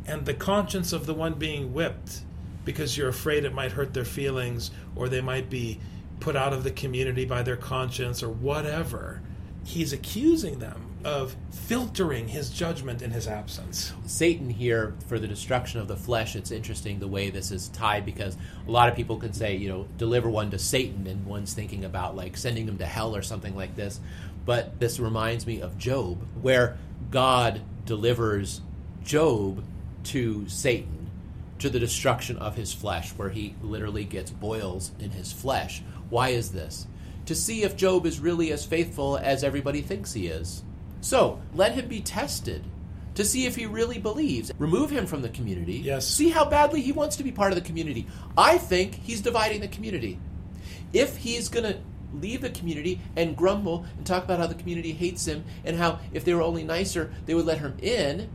and 0.07 0.25
the 0.25 0.35
conscience 0.35 0.95
of 0.95 1.05
the 1.05 1.15
one 1.15 1.35
being 1.35 1.75
whipped 1.75 2.23
because 2.65 2.97
you're 2.97 3.09
afraid 3.09 3.45
it 3.45 3.55
might 3.55 3.73
hurt 3.73 3.93
their 3.93 4.05
feelings 4.05 4.71
or 4.97 5.09
they 5.09 5.21
might 5.21 5.51
be 5.51 5.79
put 6.21 6.37
out 6.37 6.55
of 6.55 6.65
the 6.65 6.71
community 6.71 7.27
by 7.27 7.43
their 7.43 7.57
conscience 7.57 8.23
or 8.23 8.31
whatever. 8.31 9.21
He's 9.65 9.93
accusing 9.93 10.59
them 10.59 10.91
of 11.05 11.35
filtering 11.51 12.29
his 12.29 12.51
judgment 12.51 13.01
in 13.03 13.11
his 13.11 13.27
absence. 13.27 13.93
Satan 14.07 14.51
here 14.51 14.95
for 15.07 15.19
the 15.19 15.29
destruction 15.29 15.81
of 15.81 15.89
the 15.89 15.97
flesh, 15.97 16.37
it's 16.37 16.51
interesting 16.51 16.99
the 16.99 17.09
way 17.09 17.31
this 17.31 17.51
is 17.51 17.69
tied 17.69 18.05
because 18.05 18.37
a 18.67 18.71
lot 18.71 18.89
of 18.89 18.97
people 18.97 19.17
could 19.17 19.35
say, 19.35 19.57
you 19.57 19.69
know, 19.69 19.87
deliver 19.97 20.29
one 20.29 20.51
to 20.51 20.59
Satan, 20.59 21.07
and 21.07 21.25
one's 21.25 21.55
thinking 21.55 21.85
about 21.85 22.17
like 22.17 22.37
sending 22.37 22.67
them 22.67 22.79
to 22.79 22.87
hell 22.87 23.17
or 23.17 23.23
something 23.23 23.57
like 23.57 23.77
this. 23.77 24.01
But 24.45 24.79
this 24.81 25.01
reminds 25.01 25.47
me 25.47 25.61
of 25.61 25.79
Job, 25.79 26.19
where 26.43 26.77
God 27.11 27.63
delivers 27.87 28.61
Job 29.03 29.65
to 30.05 30.49
Satan, 30.49 31.11
to 31.59 31.71
the 31.71 31.79
destruction 31.79 32.37
of 32.39 32.57
his 32.57 32.73
flesh, 32.73 33.11
where 33.13 33.31
he 33.31 33.55
literally 33.63 34.05
gets 34.05 34.31
boils 34.31 34.93
in 34.99 35.11
his 35.11 35.33
flesh. 35.33 35.83
Why 36.09 36.31
is 36.31 36.53
this? 36.53 36.87
To 37.31 37.37
see 37.37 37.63
if 37.63 37.77
Job 37.77 38.07
is 38.07 38.19
really 38.19 38.51
as 38.51 38.65
faithful 38.65 39.17
as 39.17 39.45
everybody 39.45 39.83
thinks 39.83 40.13
he 40.13 40.27
is. 40.27 40.65
So, 41.01 41.41
let 41.55 41.75
him 41.75 41.87
be 41.87 42.01
tested 42.01 42.65
to 43.15 43.25
see 43.25 43.47
if 43.47 43.55
he 43.55 43.67
really 43.67 43.99
believes. 43.99 44.51
Remove 44.59 44.91
him 44.91 45.07
from 45.07 45.23
the 45.23 45.29
community. 45.29 45.75
Yes. 45.75 46.09
See 46.09 46.31
how 46.31 46.45
badly 46.45 46.81
he 46.81 46.91
wants 46.91 47.15
to 47.19 47.23
be 47.23 47.31
part 47.31 47.53
of 47.53 47.55
the 47.55 47.65
community. 47.65 48.09
I 48.37 48.59
think 48.59 48.97
he's 48.97 49.21
dividing 49.21 49.61
the 49.61 49.69
community. 49.69 50.19
If 50.93 51.19
he's 51.19 51.49
going 51.49 51.73
to 51.73 51.79
leave 52.13 52.41
the 52.41 52.51
community 52.51 53.01
and 53.15 53.37
grumble 53.37 53.87
and 53.97 54.05
talk 54.05 54.25
about 54.25 54.41
how 54.41 54.49
the 54.49 54.57
community 54.57 54.91
hates 54.91 55.25
him 55.25 55.45
and 55.65 55.77
how 55.77 56.01
if 56.13 56.25
they 56.25 56.35
were 56.35 56.43
only 56.43 56.65
nicer, 56.65 57.13
they 57.27 57.35
would 57.35 57.47
let 57.47 57.59
him 57.59 57.77
in, 57.81 58.29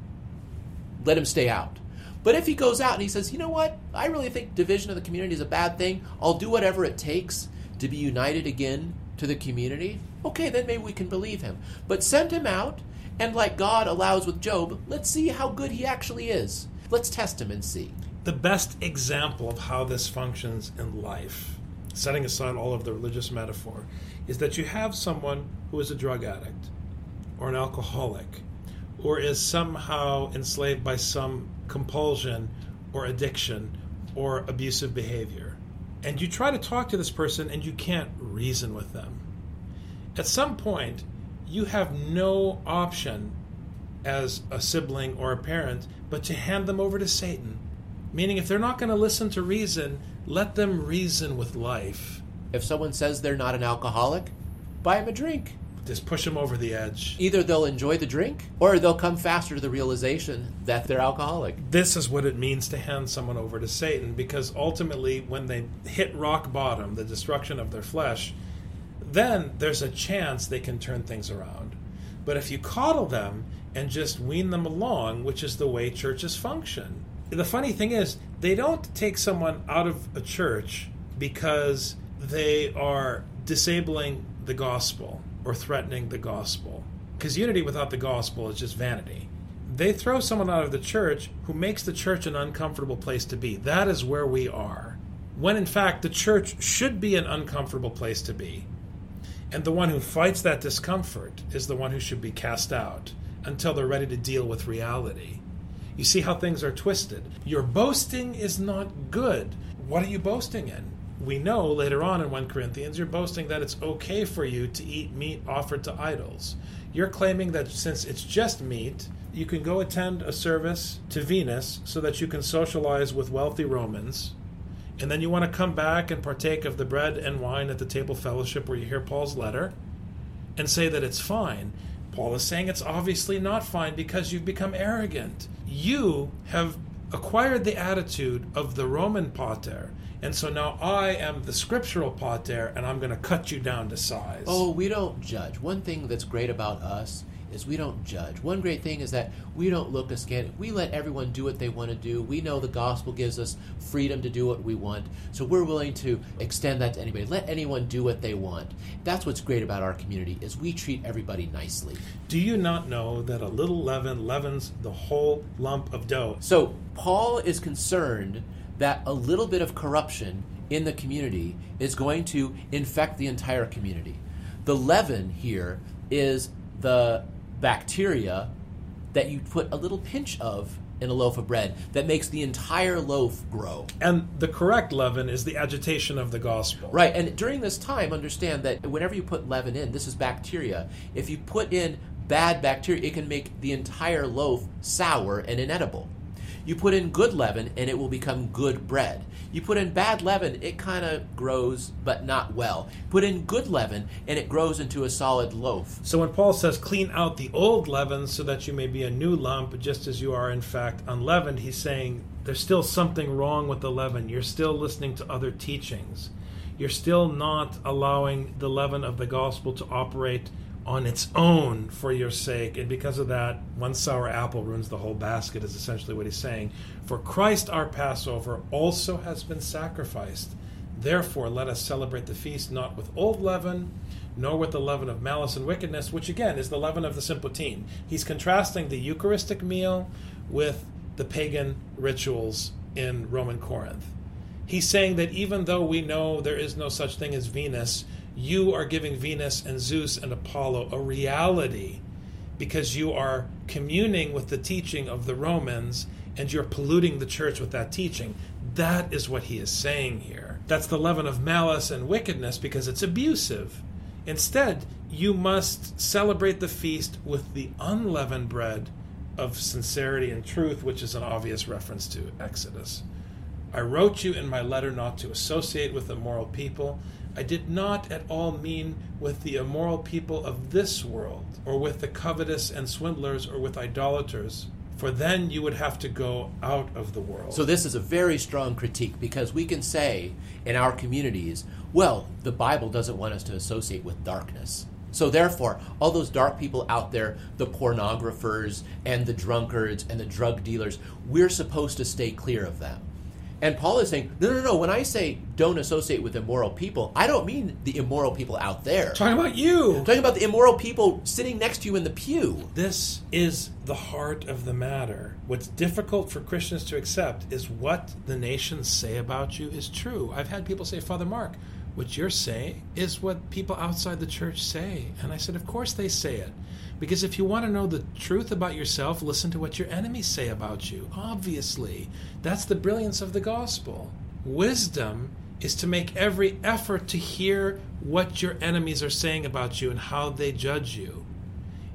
let 1.03 1.17
him 1.17 1.25
stay 1.25 1.49
out. 1.49 1.79
But 2.23 2.35
if 2.35 2.47
he 2.47 2.55
goes 2.55 2.79
out 2.79 2.93
and 2.93 3.01
he 3.01 3.09
says, 3.09 3.33
you 3.33 3.39
know 3.39 3.49
what, 3.49 3.77
I 3.93 4.05
really 4.05 4.29
think 4.29 4.55
division 4.55 4.89
of 4.89 4.95
the 4.95 5.01
community 5.01 5.33
is 5.33 5.41
a 5.41 5.45
bad 5.45 5.77
thing, 5.77 6.05
I'll 6.21 6.35
do 6.35 6.49
whatever 6.49 6.85
it 6.85 6.97
takes 6.97 7.49
to 7.79 7.87
be 7.87 7.97
united 7.97 8.47
again 8.47 8.93
to 9.17 9.27
the 9.27 9.35
community, 9.35 9.99
okay, 10.23 10.49
then 10.49 10.67
maybe 10.67 10.83
we 10.83 10.93
can 10.93 11.07
believe 11.07 11.41
him. 11.41 11.57
But 11.87 12.03
send 12.03 12.31
him 12.31 12.45
out, 12.45 12.79
and 13.19 13.35
like 13.35 13.57
God 13.57 13.87
allows 13.87 14.25
with 14.25 14.41
Job, 14.41 14.81
let's 14.87 15.09
see 15.09 15.29
how 15.29 15.49
good 15.49 15.71
he 15.71 15.85
actually 15.85 16.29
is. 16.29 16.67
Let's 16.89 17.09
test 17.09 17.41
him 17.41 17.51
and 17.51 17.63
see. 17.63 17.93
The 18.25 18.33
best 18.33 18.77
example 18.81 19.49
of 19.49 19.59
how 19.59 19.83
this 19.83 20.07
functions 20.07 20.71
in 20.77 21.01
life, 21.01 21.55
setting 21.93 22.25
aside 22.25 22.55
all 22.55 22.73
of 22.73 22.83
the 22.83 22.93
religious 22.93 23.31
metaphor, 23.31 23.85
is 24.27 24.39
that 24.39 24.57
you 24.57 24.65
have 24.65 24.95
someone 24.95 25.47
who 25.71 25.79
is 25.79 25.91
a 25.91 25.95
drug 25.95 26.23
addict 26.23 26.69
or 27.39 27.49
an 27.49 27.55
alcoholic 27.55 28.41
or 29.03 29.19
is 29.19 29.39
somehow 29.39 30.31
enslaved 30.33 30.83
by 30.83 30.95
some 30.95 31.47
compulsion 31.67 32.49
or 32.93 33.05
addiction 33.05 33.77
or 34.15 34.39
abusive 34.47 34.93
behavior. 34.95 35.54
And 36.05 36.21
you 36.21 36.27
try 36.27 36.51
to 36.51 36.59
talk 36.59 36.89
to 36.89 36.97
this 36.97 37.09
person 37.09 37.49
and 37.49 37.65
you 37.65 37.71
can't 37.71 38.11
reason 38.19 38.75
with 38.75 38.93
them. 38.93 39.19
At 40.15 40.27
some 40.27 40.55
point, 40.55 41.03
you 41.47 41.65
have 41.65 41.99
no 41.99 42.61
option 42.67 43.31
as 44.05 44.43
a 44.51 44.61
sibling 44.61 45.17
or 45.17 45.31
a 45.31 45.37
parent 45.37 45.87
but 46.11 46.23
to 46.25 46.35
hand 46.35 46.67
them 46.67 46.79
over 46.79 46.99
to 46.99 47.07
Satan. 47.07 47.57
Meaning, 48.13 48.37
if 48.37 48.47
they're 48.47 48.59
not 48.59 48.77
going 48.77 48.89
to 48.89 48.95
listen 48.95 49.31
to 49.31 49.41
reason, 49.41 49.99
let 50.27 50.53
them 50.53 50.85
reason 50.85 51.37
with 51.37 51.55
life. 51.55 52.21
If 52.53 52.63
someone 52.63 52.93
says 52.93 53.21
they're 53.21 53.35
not 53.35 53.55
an 53.55 53.63
alcoholic, 53.63 54.25
buy 54.83 54.99
them 54.99 55.09
a 55.09 55.11
drink. 55.11 55.57
Just 55.85 56.07
push 56.07 56.25
them 56.25 56.35
over 56.35 56.57
the 56.57 56.73
edge. 56.73 57.15
Either 57.19 57.43
they'll 57.43 57.65
enjoy 57.65 57.97
the 57.97 58.07
drink 58.07 58.45
or 58.59 58.79
they'll 58.79 58.95
come 58.95 59.15
faster 59.15 59.53
to 59.53 59.61
the 59.61 59.69
realization 59.69 60.51
that 60.65 60.85
they're 60.85 60.99
alcoholic. 60.99 61.55
This 61.69 61.95
is 61.95 62.09
what 62.09 62.25
it 62.25 62.37
means 62.37 62.67
to 62.69 62.77
hand 62.77 63.07
someone 63.07 63.37
over 63.37 63.59
to 63.59 63.67
Satan 63.67 64.13
because 64.13 64.55
ultimately, 64.55 65.21
when 65.21 65.45
they 65.45 65.65
hit 65.85 66.15
rock 66.15 66.51
bottom, 66.51 66.95
the 66.95 67.03
destruction 67.03 67.59
of 67.59 67.69
their 67.69 67.83
flesh, 67.83 68.33
then 68.99 69.51
there's 69.59 69.83
a 69.83 69.89
chance 69.89 70.47
they 70.47 70.59
can 70.59 70.79
turn 70.79 71.03
things 71.03 71.29
around. 71.29 71.75
But 72.25 72.37
if 72.37 72.49
you 72.49 72.57
coddle 72.57 73.05
them 73.05 73.45
and 73.75 73.91
just 73.91 74.19
wean 74.19 74.49
them 74.49 74.65
along, 74.65 75.23
which 75.23 75.43
is 75.43 75.57
the 75.57 75.67
way 75.67 75.91
churches 75.91 76.35
function, 76.35 77.05
the 77.29 77.45
funny 77.45 77.71
thing 77.71 77.91
is, 77.91 78.17
they 78.39 78.55
don't 78.55 78.93
take 78.95 79.19
someone 79.19 79.63
out 79.69 79.85
of 79.85 80.15
a 80.17 80.21
church 80.21 80.89
because 81.19 81.95
they 82.19 82.73
are 82.73 83.23
disabling 83.45 84.25
the 84.45 84.53
gospel 84.55 85.21
or 85.45 85.55
threatening 85.55 86.09
the 86.09 86.17
gospel. 86.17 86.83
Because 87.17 87.37
unity 87.37 87.61
without 87.61 87.91
the 87.91 87.97
gospel 87.97 88.49
is 88.49 88.59
just 88.59 88.75
vanity. 88.75 89.29
They 89.73 89.93
throw 89.93 90.19
someone 90.19 90.49
out 90.49 90.63
of 90.63 90.71
the 90.71 90.79
church 90.79 91.29
who 91.43 91.53
makes 91.53 91.83
the 91.83 91.93
church 91.93 92.25
an 92.25 92.35
uncomfortable 92.35 92.97
place 92.97 93.25
to 93.25 93.37
be. 93.37 93.55
That 93.57 93.87
is 93.87 94.03
where 94.03 94.25
we 94.25 94.47
are. 94.47 94.97
When 95.37 95.57
in 95.57 95.65
fact, 95.65 96.01
the 96.01 96.09
church 96.09 96.61
should 96.63 96.99
be 96.99 97.15
an 97.15 97.25
uncomfortable 97.25 97.89
place 97.89 98.21
to 98.23 98.33
be. 98.33 98.65
And 99.51 99.63
the 99.63 99.71
one 99.71 99.89
who 99.89 99.99
fights 99.99 100.41
that 100.41 100.61
discomfort 100.61 101.43
is 101.53 101.67
the 101.67 101.75
one 101.75 101.91
who 101.91 101.99
should 101.99 102.21
be 102.21 102.31
cast 102.31 102.73
out 102.73 103.13
until 103.43 103.73
they're 103.73 103.87
ready 103.87 104.07
to 104.07 104.17
deal 104.17 104.45
with 104.45 104.67
reality. 104.67 105.39
You 105.97 106.03
see 106.03 106.21
how 106.21 106.35
things 106.35 106.63
are 106.63 106.71
twisted. 106.71 107.23
Your 107.45 107.61
boasting 107.61 108.35
is 108.35 108.59
not 108.59 109.11
good. 109.11 109.55
What 109.87 110.03
are 110.03 110.09
you 110.09 110.19
boasting 110.19 110.67
in? 110.67 110.91
We 111.25 111.39
know 111.39 111.65
later 111.65 112.03
on 112.03 112.21
in 112.21 112.29
1 112.29 112.47
Corinthians, 112.47 112.99
you're 112.99 113.07
boasting 113.07 113.47
that 113.47 113.63
it's 113.63 113.77
okay 113.81 114.25
for 114.25 114.45
you 114.45 114.67
to 114.67 114.83
eat 114.83 115.11
meat 115.11 115.41
offered 115.47 115.83
to 115.85 115.99
idols. 115.99 116.55
You're 116.93 117.09
claiming 117.09 117.51
that 117.53 117.67
since 117.67 118.05
it's 118.05 118.21
just 118.21 118.61
meat, 118.61 119.09
you 119.33 119.47
can 119.47 119.63
go 119.63 119.79
attend 119.79 120.21
a 120.21 120.31
service 120.31 120.99
to 121.09 121.21
Venus 121.21 121.79
so 121.83 121.99
that 122.01 122.21
you 122.21 122.27
can 122.27 122.43
socialize 122.43 123.11
with 123.11 123.31
wealthy 123.31 123.65
Romans. 123.65 124.35
And 124.99 125.09
then 125.09 125.19
you 125.19 125.29
want 125.31 125.51
to 125.51 125.57
come 125.57 125.73
back 125.73 126.11
and 126.11 126.21
partake 126.21 126.63
of 126.63 126.77
the 126.77 126.85
bread 126.85 127.17
and 127.17 127.41
wine 127.41 127.69
at 127.69 127.79
the 127.79 127.85
table 127.85 128.15
fellowship 128.15 128.69
where 128.69 128.77
you 128.77 128.85
hear 128.85 129.01
Paul's 129.01 129.35
letter 129.35 129.73
and 130.57 130.69
say 130.69 130.87
that 130.87 131.03
it's 131.03 131.19
fine. 131.19 131.73
Paul 132.11 132.35
is 132.35 132.43
saying 132.43 132.67
it's 132.67 132.83
obviously 132.83 133.39
not 133.39 133.65
fine 133.65 133.95
because 133.95 134.31
you've 134.31 134.45
become 134.45 134.73
arrogant. 134.73 135.47
You 135.67 136.31
have 136.45 136.77
acquired 137.11 137.63
the 137.63 137.77
attitude 137.77 138.45
of 138.55 138.75
the 138.75 138.87
Roman 138.87 139.31
pater, 139.31 139.91
and 140.21 140.35
so 140.35 140.49
now 140.49 140.77
I 140.81 141.09
am 141.09 141.43
the 141.43 141.53
scriptural 141.53 142.11
pater, 142.11 142.73
and 142.75 142.85
I'm 142.85 142.99
going 142.99 143.11
to 143.11 143.17
cut 143.17 143.51
you 143.51 143.59
down 143.59 143.89
to 143.89 143.97
size. 143.97 144.45
Oh, 144.47 144.71
we 144.71 144.87
don't 144.87 145.21
judge. 145.21 145.59
One 145.59 145.81
thing 145.81 146.07
that's 146.07 146.23
great 146.23 146.49
about 146.49 146.81
us 146.81 147.23
is 147.51 147.65
we 147.65 147.77
don't 147.77 148.03
judge. 148.03 148.37
One 148.41 148.61
great 148.61 148.81
thing 148.81 148.99
is 148.99 149.11
that 149.11 149.31
we 149.55 149.69
don't 149.69 149.91
look 149.91 150.11
askance. 150.11 150.51
We 150.57 150.71
let 150.71 150.91
everyone 150.91 151.31
do 151.31 151.43
what 151.43 151.59
they 151.59 151.69
want 151.69 151.89
to 151.89 151.95
do. 151.95 152.21
We 152.21 152.41
know 152.41 152.59
the 152.59 152.67
gospel 152.67 153.13
gives 153.13 153.39
us 153.39 153.57
freedom 153.79 154.21
to 154.23 154.29
do 154.29 154.45
what 154.45 154.63
we 154.63 154.75
want, 154.75 155.05
so 155.31 155.45
we're 155.45 155.63
willing 155.63 155.93
to 155.95 156.19
extend 156.39 156.81
that 156.81 156.95
to 156.95 157.01
anybody. 157.01 157.25
Let 157.25 157.49
anyone 157.49 157.87
do 157.87 158.03
what 158.03 158.21
they 158.21 158.33
want. 158.33 158.71
That's 159.03 159.25
what's 159.25 159.41
great 159.41 159.63
about 159.63 159.83
our 159.83 159.93
community 159.93 160.37
is 160.41 160.57
we 160.57 160.73
treat 160.73 161.03
everybody 161.05 161.47
nicely. 161.47 161.95
Do 162.27 162.39
you 162.39 162.57
not 162.57 162.89
know 162.89 163.21
that 163.23 163.41
a 163.41 163.47
little 163.47 163.83
leaven 163.83 164.25
leavens 164.25 164.71
the 164.81 164.91
whole 164.91 165.43
lump 165.57 165.93
of 165.93 166.07
dough? 166.07 166.37
So 166.39 166.75
Paul 166.93 167.37
is 167.39 167.59
concerned 167.59 168.43
that 168.77 169.01
a 169.05 169.13
little 169.13 169.47
bit 169.47 169.61
of 169.61 169.75
corruption 169.75 170.43
in 170.69 170.83
the 170.83 170.93
community 170.93 171.55
is 171.79 171.95
going 171.95 172.25
to 172.25 172.55
infect 172.71 173.17
the 173.17 173.27
entire 173.27 173.65
community. 173.65 174.17
The 174.65 174.75
leaven 174.75 175.29
here 175.29 175.79
is 176.09 176.49
the 176.81 177.23
bacteria 177.65 178.47
that 179.13 179.31
you 179.31 179.39
put 179.39 179.67
a 179.71 179.75
little 179.75 179.97
pinch 179.97 180.39
of 180.39 180.77
in 181.01 181.09
a 181.09 181.13
loaf 181.13 181.39
of 181.39 181.47
bread 181.47 181.75
that 181.93 182.05
makes 182.05 182.29
the 182.29 182.43
entire 182.43 182.99
loaf 182.99 183.41
grow. 183.49 183.87
And 183.99 184.27
the 184.37 184.47
correct 184.47 184.93
leaven 184.93 185.29
is 185.29 185.45
the 185.45 185.57
agitation 185.57 186.19
of 186.19 186.29
the 186.29 186.37
gospel. 186.37 186.91
Right, 186.91 187.15
and 187.15 187.35
during 187.35 187.61
this 187.61 187.79
time, 187.79 188.13
understand 188.13 188.61
that 188.61 188.85
whenever 188.85 189.15
you 189.15 189.23
put 189.23 189.49
leaven 189.49 189.75
in, 189.75 189.91
this 189.91 190.05
is 190.05 190.13
bacteria. 190.13 190.87
If 191.15 191.27
you 191.27 191.39
put 191.39 191.73
in 191.73 191.97
bad 192.27 192.61
bacteria, 192.61 193.01
it 193.01 193.15
can 193.15 193.27
make 193.27 193.59
the 193.61 193.71
entire 193.71 194.27
loaf 194.27 194.65
sour 194.81 195.39
and 195.39 195.59
inedible. 195.59 196.07
You 196.65 196.75
put 196.75 196.95
in 196.95 197.11
good 197.11 197.33
leaven, 197.33 197.69
and 197.77 197.89
it 197.89 197.97
will 197.97 198.09
become 198.09 198.47
good 198.47 198.87
bread. 198.87 199.23
You 199.51 199.61
put 199.61 199.77
in 199.77 199.93
bad 199.93 200.21
leaven, 200.21 200.61
it 200.61 200.77
kind 200.77 201.05
of 201.05 201.35
grows, 201.35 201.91
but 202.03 202.25
not 202.25 202.55
well. 202.55 202.89
Put 203.11 203.23
in 203.23 203.45
good 203.45 203.67
leaven, 203.67 204.09
and 204.27 204.39
it 204.39 204.49
grows 204.49 204.79
into 204.79 205.03
a 205.03 205.09
solid 205.09 205.53
loaf. 205.53 205.99
So 206.03 206.19
when 206.19 206.29
Paul 206.29 206.53
says, 206.53 206.77
clean 206.77 207.11
out 207.13 207.37
the 207.37 207.51
old 207.53 207.87
leaven 207.87 208.25
so 208.27 208.43
that 208.43 208.67
you 208.67 208.73
may 208.73 208.87
be 208.87 209.03
a 209.03 209.11
new 209.11 209.35
lump, 209.35 209.79
just 209.79 210.07
as 210.07 210.21
you 210.21 210.33
are 210.33 210.49
in 210.49 210.61
fact 210.61 211.03
unleavened, 211.07 211.59
he's 211.59 211.77
saying 211.77 212.23
there's 212.43 212.59
still 212.59 212.83
something 212.83 213.37
wrong 213.37 213.67
with 213.67 213.81
the 213.81 213.91
leaven. 213.91 214.27
You're 214.27 214.41
still 214.41 214.73
listening 214.73 215.15
to 215.15 215.31
other 215.31 215.51
teachings. 215.51 216.31
You're 216.77 216.89
still 216.89 217.29
not 217.29 217.77
allowing 217.85 218.55
the 218.59 218.69
leaven 218.69 219.03
of 219.03 219.17
the 219.17 219.25
gospel 219.25 219.71
to 219.73 219.85
operate 219.85 220.49
on 220.85 221.05
its 221.07 221.29
own 221.33 221.89
for 221.89 222.11
your 222.11 222.29
sake, 222.29 222.77
and 222.77 222.87
because 222.87 223.17
of 223.17 223.27
that, 223.27 223.59
one 223.75 223.93
sour 223.93 224.27
apple 224.29 224.63
ruins 224.63 224.87
the 224.87 224.97
whole 224.97 225.15
basket, 225.15 225.63
is 225.63 225.75
essentially 225.75 226.13
what 226.13 226.25
he's 226.27 226.37
saying. 226.37 226.71
For 227.05 227.17
Christ 227.17 227.69
our 227.69 227.87
Passover 227.87 228.61
also 228.69 229.17
has 229.17 229.43
been 229.43 229.61
sacrificed. 229.61 230.55
Therefore, 230.99 231.49
let 231.49 231.67
us 231.67 231.81
celebrate 231.81 232.27
the 232.27 232.35
feast 232.35 232.71
not 232.71 232.95
with 232.95 233.09
old 233.15 233.41
leaven, 233.41 233.91
nor 234.37 234.57
with 234.57 234.71
the 234.71 234.79
leaven 234.79 235.09
of 235.09 235.21
malice 235.21 235.55
and 235.55 235.65
wickedness, 235.65 236.13
which 236.13 236.29
again 236.29 236.59
is 236.59 236.69
the 236.69 236.77
leaven 236.77 237.03
of 237.03 237.15
the 237.15 237.21
simpleton. 237.21 237.85
He's 238.07 238.23
contrasting 238.23 238.89
the 238.89 238.99
Eucharistic 238.99 239.63
meal 239.63 240.09
with 240.49 240.85
the 241.15 241.25
pagan 241.25 241.77
rituals 241.97 242.71
in 242.95 243.29
Roman 243.31 243.59
Corinth. 243.59 244.05
He's 244.67 244.87
saying 244.87 245.15
that 245.17 245.31
even 245.31 245.65
though 245.65 245.83
we 245.83 246.01
know 246.01 246.41
there 246.41 246.57
is 246.57 246.75
no 246.75 246.89
such 246.89 247.17
thing 247.17 247.35
as 247.35 247.45
Venus, 247.47 248.05
you 248.35 248.73
are 248.73 248.85
giving 248.85 249.15
Venus 249.15 249.65
and 249.65 249.79
Zeus 249.79 250.17
and 250.17 250.31
Apollo 250.31 250.89
a 250.91 250.99
reality 250.99 251.99
because 252.57 252.95
you 252.95 253.13
are 253.13 253.47
communing 253.67 254.33
with 254.33 254.49
the 254.49 254.57
teaching 254.57 255.09
of 255.09 255.25
the 255.25 255.35
Romans 255.35 256.07
and 256.37 256.51
you're 256.51 256.63
polluting 256.63 257.19
the 257.19 257.25
church 257.25 257.59
with 257.59 257.71
that 257.71 257.91
teaching. 257.91 258.35
That 258.75 259.13
is 259.13 259.29
what 259.29 259.43
he 259.43 259.57
is 259.59 259.71
saying 259.71 260.21
here. 260.21 260.59
That's 260.67 260.87
the 260.87 260.99
leaven 260.99 261.27
of 261.27 261.41
malice 261.41 261.91
and 261.91 262.07
wickedness 262.07 262.57
because 262.57 262.87
it's 262.87 263.03
abusive. 263.03 263.81
Instead, 264.25 264.85
you 265.09 265.33
must 265.33 265.99
celebrate 265.99 266.59
the 266.59 266.67
feast 266.67 267.17
with 267.23 267.53
the 267.53 267.69
unleavened 267.79 268.49
bread 268.49 268.89
of 269.37 269.57
sincerity 269.57 270.31
and 270.31 270.45
truth, 270.45 270.83
which 270.83 271.03
is 271.03 271.15
an 271.15 271.23
obvious 271.23 271.67
reference 271.67 272.07
to 272.07 272.31
Exodus. 272.39 273.03
I 273.73 273.81
wrote 273.81 274.23
you 274.23 274.33
in 274.33 274.47
my 274.47 274.61
letter 274.61 274.91
not 274.91 275.17
to 275.19 275.31
associate 275.31 275.93
with 275.93 276.09
immoral 276.09 276.45
people. 276.45 276.99
I 277.37 277.43
did 277.43 277.69
not 277.69 278.11
at 278.11 278.23
all 278.29 278.53
mean 278.53 278.95
with 279.19 279.43
the 279.43 279.57
immoral 279.57 279.97
people 279.97 280.45
of 280.45 280.71
this 280.71 281.03
world, 281.03 281.45
or 281.65 281.77
with 281.77 281.99
the 281.99 282.07
covetous 282.07 282.71
and 282.71 282.89
swindlers, 282.89 283.47
or 283.47 283.59
with 283.59 283.77
idolaters, 283.77 284.67
for 284.97 285.11
then 285.11 285.49
you 285.49 285.61
would 285.61 285.73
have 285.73 285.99
to 285.99 286.07
go 286.07 286.51
out 286.63 286.89
of 286.95 287.13
the 287.13 287.19
world. 287.19 287.53
So, 287.53 287.65
this 287.65 287.85
is 287.85 287.95
a 287.95 287.99
very 287.99 288.37
strong 288.37 288.75
critique 288.75 289.19
because 289.19 289.53
we 289.53 289.65
can 289.65 289.81
say 289.81 290.31
in 290.65 290.75
our 290.75 290.93
communities, 290.93 291.65
well, 291.91 292.27
the 292.43 292.51
Bible 292.51 292.89
doesn't 292.89 293.17
want 293.17 293.33
us 293.33 293.43
to 293.43 293.53
associate 293.53 294.05
with 294.05 294.23
darkness. 294.23 294.85
So, 295.11 295.29
therefore, 295.29 295.79
all 295.99 296.11
those 296.11 296.29
dark 296.29 296.59
people 296.59 296.85
out 296.87 297.11
there, 297.11 297.37
the 297.57 297.67
pornographers 297.67 298.83
and 299.05 299.25
the 299.25 299.33
drunkards 299.33 300.05
and 300.09 300.19
the 300.19 300.25
drug 300.25 300.63
dealers, 300.63 300.99
we're 301.27 301.49
supposed 301.49 301.97
to 301.97 302.05
stay 302.05 302.31
clear 302.31 302.65
of 302.65 302.79
them. 302.79 303.01
And 303.61 303.77
Paul 303.77 303.99
is 303.99 304.09
saying, 304.09 304.31
no, 304.39 304.51
no, 304.53 304.61
no. 304.61 304.75
When 304.77 304.89
I 304.89 305.03
say 305.03 305.39
don't 305.55 305.77
associate 305.77 306.21
with 306.21 306.35
immoral 306.35 306.69
people, 306.69 307.11
I 307.15 307.27
don't 307.27 307.45
mean 307.45 307.77
the 307.83 307.97
immoral 307.97 308.31
people 308.31 308.57
out 308.57 308.83
there. 308.83 309.13
talking 309.13 309.39
about 309.39 309.55
you. 309.55 309.97
I'm 309.97 310.05
talking 310.05 310.19
about 310.19 310.35
the 310.35 310.43
immoral 310.43 310.75
people 310.75 311.21
sitting 311.23 311.57
next 311.57 311.79
to 311.83 311.87
you 311.87 311.95
in 311.95 312.03
the 312.03 312.09
pew. 312.09 312.69
This 312.75 313.21
is 313.31 313.71
the 313.85 313.95
heart 313.95 314.47
of 314.47 314.65
the 314.65 314.73
matter. 314.73 315.35
What's 315.47 315.67
difficult 315.67 316.31
for 316.31 316.41
Christians 316.41 316.83
to 316.85 316.97
accept 316.97 317.45
is 317.51 317.69
what 317.69 318.13
the 318.25 318.37
nations 318.37 318.89
say 318.89 319.17
about 319.17 319.57
you 319.59 319.69
is 319.69 319.87
true. 319.87 320.33
I've 320.35 320.49
had 320.49 320.65
people 320.65 320.85
say, 320.85 320.99
Father 320.99 321.25
Marc, 321.25 321.53
what 321.95 322.17
you're 322.17 322.29
saying 322.29 322.81
is 322.95 323.21
what 323.21 323.49
people 323.49 323.75
outside 323.77 324.19
the 324.19 324.25
church 324.25 324.61
say. 324.61 325.05
And 325.21 325.31
I 325.31 325.37
said, 325.37 325.55
Of 325.55 325.65
course 325.65 325.93
they 325.93 326.09
say 326.09 326.35
it. 326.35 326.51
Because 326.99 327.23
if 327.23 327.37
you 327.37 327.45
want 327.45 327.65
to 327.65 327.71
know 327.71 327.87
the 327.87 328.03
truth 328.15 328.51
about 328.51 328.75
yourself, 328.75 329.21
listen 329.21 329.51
to 329.51 329.59
what 329.59 329.79
your 329.79 329.89
enemies 329.89 330.27
say 330.27 330.49
about 330.49 330.91
you. 330.91 331.09
Obviously, 331.13 332.09
that's 332.41 332.65
the 332.65 332.75
brilliance 332.75 333.21
of 333.21 333.33
the 333.33 333.41
gospel. 333.41 334.11
Wisdom 334.45 335.31
is 335.59 335.75
to 335.75 335.87
make 335.87 336.15
every 336.15 336.57
effort 336.63 337.07
to 337.07 337.17
hear 337.17 337.79
what 338.01 338.41
your 338.41 338.55
enemies 338.61 339.01
are 339.01 339.09
saying 339.09 339.45
about 339.45 339.81
you 339.81 339.89
and 339.89 339.99
how 339.99 340.29
they 340.29 340.51
judge 340.51 340.95
you. 340.95 341.25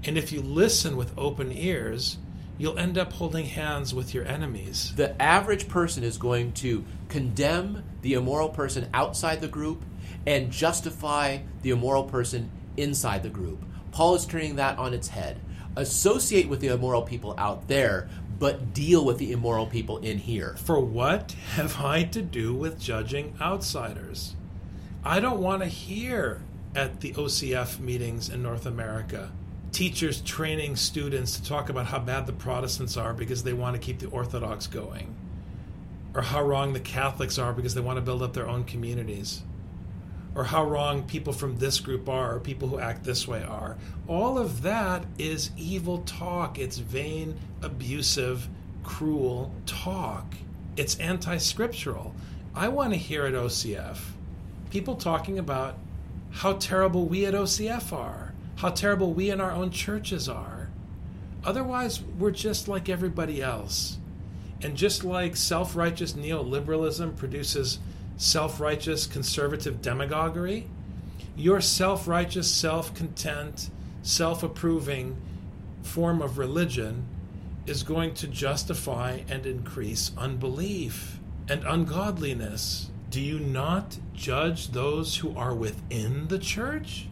And 0.05 0.19
if 0.19 0.33
you 0.33 0.41
listen 0.41 0.97
with 0.97 1.17
open 1.17 1.53
ears, 1.53 2.19
you'll 2.59 2.79
end 2.79 2.99
up 2.99 3.13
holding 3.13 3.47
hands 3.47 3.95
with 3.95 4.13
your 4.13 4.27
enemies. 4.27 4.93
The 4.97 5.21
average 5.21 5.69
person 5.69 6.05
is 6.05 6.19
going 6.19 6.53
to 6.55 6.85
condemn 7.09 7.85
the 8.03 8.15
immoral 8.15 8.51
person 8.51 8.89
outside 8.93 9.41
the 9.41 9.49
group 9.49 9.83
and 10.27 10.51
justify 10.51 11.39
the 11.63 11.71
immoral 11.71 12.05
person 12.05 12.51
inside 12.77 13.23
the 13.23 13.29
group. 13.29 13.65
Paul 13.93 14.15
is 14.15 14.27
turning 14.27 14.57
that 14.57 14.79
on 14.79 14.95
its 14.95 15.09
head. 15.09 15.41
Associate 15.77 16.49
with 16.49 16.61
the 16.61 16.69
immoral 16.69 17.03
people 17.03 17.35
out 17.39 17.69
there, 17.69 18.09
but 18.39 18.73
deal 18.73 19.05
with 19.05 19.19
the 19.19 19.33
immoral 19.33 19.67
people 19.67 19.99
in 19.99 20.19
here. 20.19 20.57
For 20.59 20.81
what 20.81 21.33
have 21.55 21.81
I 21.81 22.05
to 22.05 22.23
do 22.23 22.55
with 22.55 22.81
judging 22.81 23.35
outsiders? 23.41 24.35
I 25.05 25.21
don't 25.21 25.41
want 25.41 25.63
to 25.63 25.69
hear 25.69 26.43
at 26.75 27.01
the 27.01 27.13
OCF 27.13 27.81
meetings 27.81 28.29
in 28.29 28.43
North 28.43 28.67
America 28.67 29.31
teachers 29.73 30.21
training 30.23 30.77
students 30.77 31.39
to 31.39 31.45
talk 31.49 31.69
about 31.69 31.87
how 31.87 31.99
bad 31.99 32.27
the 32.27 32.33
Protestants 32.33 32.97
are 32.97 33.15
because 33.15 33.43
they 33.43 33.53
want 33.53 33.75
to 33.75 33.81
keep 33.81 33.99
the 33.99 34.09
Orthodox 34.09 34.67
going, 34.67 35.15
or 36.15 36.23
how 36.23 36.43
wrong 36.43 36.73
the 36.73 36.81
Catholics 36.81 37.39
are 37.39 37.53
because 37.53 37.75
they 37.75 37.81
want 37.81 37.97
to 37.97 38.03
build 38.03 38.23
up 38.23 38.33
their 38.33 38.49
own 38.49 38.65
communities 38.65 39.43
or 40.35 40.45
how 40.45 40.65
wrong 40.65 41.03
people 41.03 41.33
from 41.33 41.59
this 41.59 41.81
group 41.81 42.09
are, 42.09 42.37
or 42.37 42.41
people 42.41 42.69
who 42.69 42.79
act 42.79 43.05
this 43.05 43.27
way 43.27 43.43
are. 43.43 43.77
All 44.07 44.39
of 44.39 44.63
that 44.63 45.05
is 45.19 45.51
evil 45.57 45.99
talk. 45.99 46.59
It's 46.59 46.79
vain, 46.79 47.39
abusive, 47.63 48.49
cruel 48.85 49.53
talk. 49.67 50.35
It's 50.77 50.97
anti 50.99 51.37
scriptural. 51.39 52.15
I 52.55 52.69
want 52.69 52.93
to 52.93 52.99
hear 52.99 53.27
at 53.27 53.35
OCF 53.35 53.99
people 54.71 54.95
talking 54.95 55.39
about 55.39 55.77
how 56.31 56.55
terrible 56.55 57.05
we 57.05 57.27
at 57.27 57.35
OCF 57.35 57.93
are, 57.93 58.33
how 58.57 58.71
terrible 58.71 59.13
we 59.13 59.31
in 59.31 59.41
our 59.41 59.51
own 59.51 59.71
churches 59.71 60.29
are. 60.29 60.71
Otherwise, 61.45 62.01
we're 62.19 62.31
just 62.31 62.69
like 62.69 62.89
everybody 62.89 63.43
else. 63.43 63.99
And 64.63 64.77
just 64.77 65.05
like 65.05 65.37
self 65.37 65.75
righteous 65.75 66.13
neoliberalism 66.13 67.17
produces 67.17 67.79
self 68.21 68.61
righteous 68.61 69.07
conservative 69.07 69.81
demagoguery, 69.81 70.69
your 71.37 71.61
self 71.61 72.07
righteous, 72.07 72.51
self 72.51 72.95
content, 72.95 73.71
self 74.03 74.43
approving 74.43 75.17
form 75.83 76.21
of 76.21 76.37
religion 76.37 77.07
is 77.67 77.83
going 77.83 78.13
to 78.13 78.29
justify 78.29 79.21
and 79.29 79.47
increase 79.47 80.13
unbelief 80.19 81.19
and 81.49 81.65
ungodliness. 81.65 82.91
Do 83.09 83.23
you 83.23 83.41
not 83.41 83.99
judge 84.13 84.73
those 84.73 85.17
who 85.17 85.35
are 85.35 85.55
within 85.55 86.29
the 86.29 86.39
church? 86.39 87.09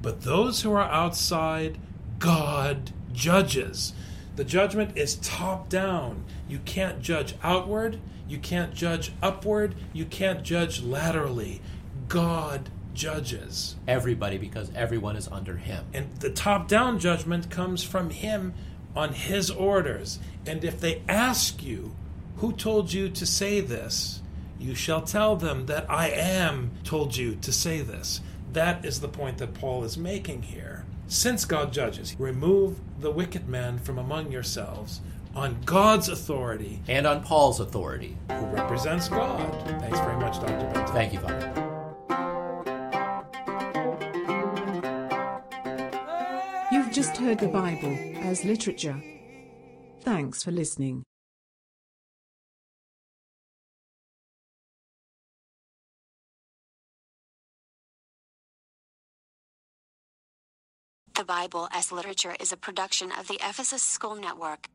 But 0.00 0.22
those 0.22 0.62
who 0.62 0.72
are 0.72 0.90
outside, 0.90 1.78
God 2.18 2.90
judges. 3.12 3.92
The 4.36 4.44
judgment 4.44 4.96
is 4.96 5.16
top 5.16 5.68
down. 5.68 6.24
You 6.48 6.58
can't 6.64 7.02
judge 7.02 7.34
outward, 7.42 8.00
you 8.32 8.38
can't 8.38 8.74
judge 8.74 9.12
upward, 9.22 9.74
you 9.92 10.06
can't 10.06 10.42
judge 10.42 10.80
laterally. 10.82 11.60
God 12.08 12.70
judges. 12.94 13.76
Everybody, 13.86 14.38
because 14.38 14.72
everyone 14.74 15.16
is 15.16 15.28
under 15.28 15.58
Him. 15.58 15.84
And 15.92 16.16
the 16.16 16.30
top 16.30 16.66
down 16.66 16.98
judgment 16.98 17.50
comes 17.50 17.84
from 17.84 18.08
Him 18.08 18.54
on 18.96 19.12
His 19.12 19.50
orders. 19.50 20.18
And 20.46 20.64
if 20.64 20.80
they 20.80 21.02
ask 21.08 21.62
you, 21.62 21.94
Who 22.36 22.52
told 22.52 22.92
you 22.92 23.10
to 23.10 23.26
say 23.26 23.60
this? 23.60 24.20
you 24.58 24.74
shall 24.76 25.02
tell 25.02 25.34
them 25.34 25.66
that 25.66 25.90
I 25.90 26.08
am 26.08 26.70
told 26.84 27.16
you 27.16 27.34
to 27.36 27.52
say 27.52 27.80
this. 27.80 28.20
That 28.52 28.84
is 28.84 29.00
the 29.00 29.08
point 29.08 29.38
that 29.38 29.54
Paul 29.54 29.82
is 29.82 29.98
making 29.98 30.42
here. 30.42 30.84
Since 31.08 31.44
God 31.44 31.72
judges, 31.72 32.14
remove 32.18 32.78
the 33.00 33.10
wicked 33.10 33.48
man 33.48 33.78
from 33.78 33.98
among 33.98 34.30
yourselves 34.30 35.00
on 35.34 35.60
God's 35.64 36.08
authority 36.08 36.80
and 36.88 37.06
on 37.06 37.22
Paul's 37.22 37.60
authority, 37.60 38.16
who 38.28 38.46
represents 38.46 39.08
God. 39.08 39.50
Thanks 39.80 39.98
very 40.00 40.16
much, 40.16 40.40
Dr. 40.40 40.70
Benton. 40.72 40.86
Thank 40.94 41.12
you, 41.12 41.20
Father. 41.20 41.52
You've 46.70 46.92
just 46.92 47.16
heard 47.16 47.38
the 47.38 47.48
Bible 47.48 47.96
as 48.22 48.44
literature. 48.44 49.02
Thanks 50.02 50.42
for 50.42 50.50
listening. 50.50 51.04
The 61.14 61.24
Bible 61.24 61.68
as 61.72 61.92
Literature 61.92 62.34
is 62.40 62.52
a 62.52 62.56
production 62.56 63.12
of 63.12 63.28
the 63.28 63.34
Ephesus 63.34 63.82
School 63.82 64.16
Network. 64.16 64.66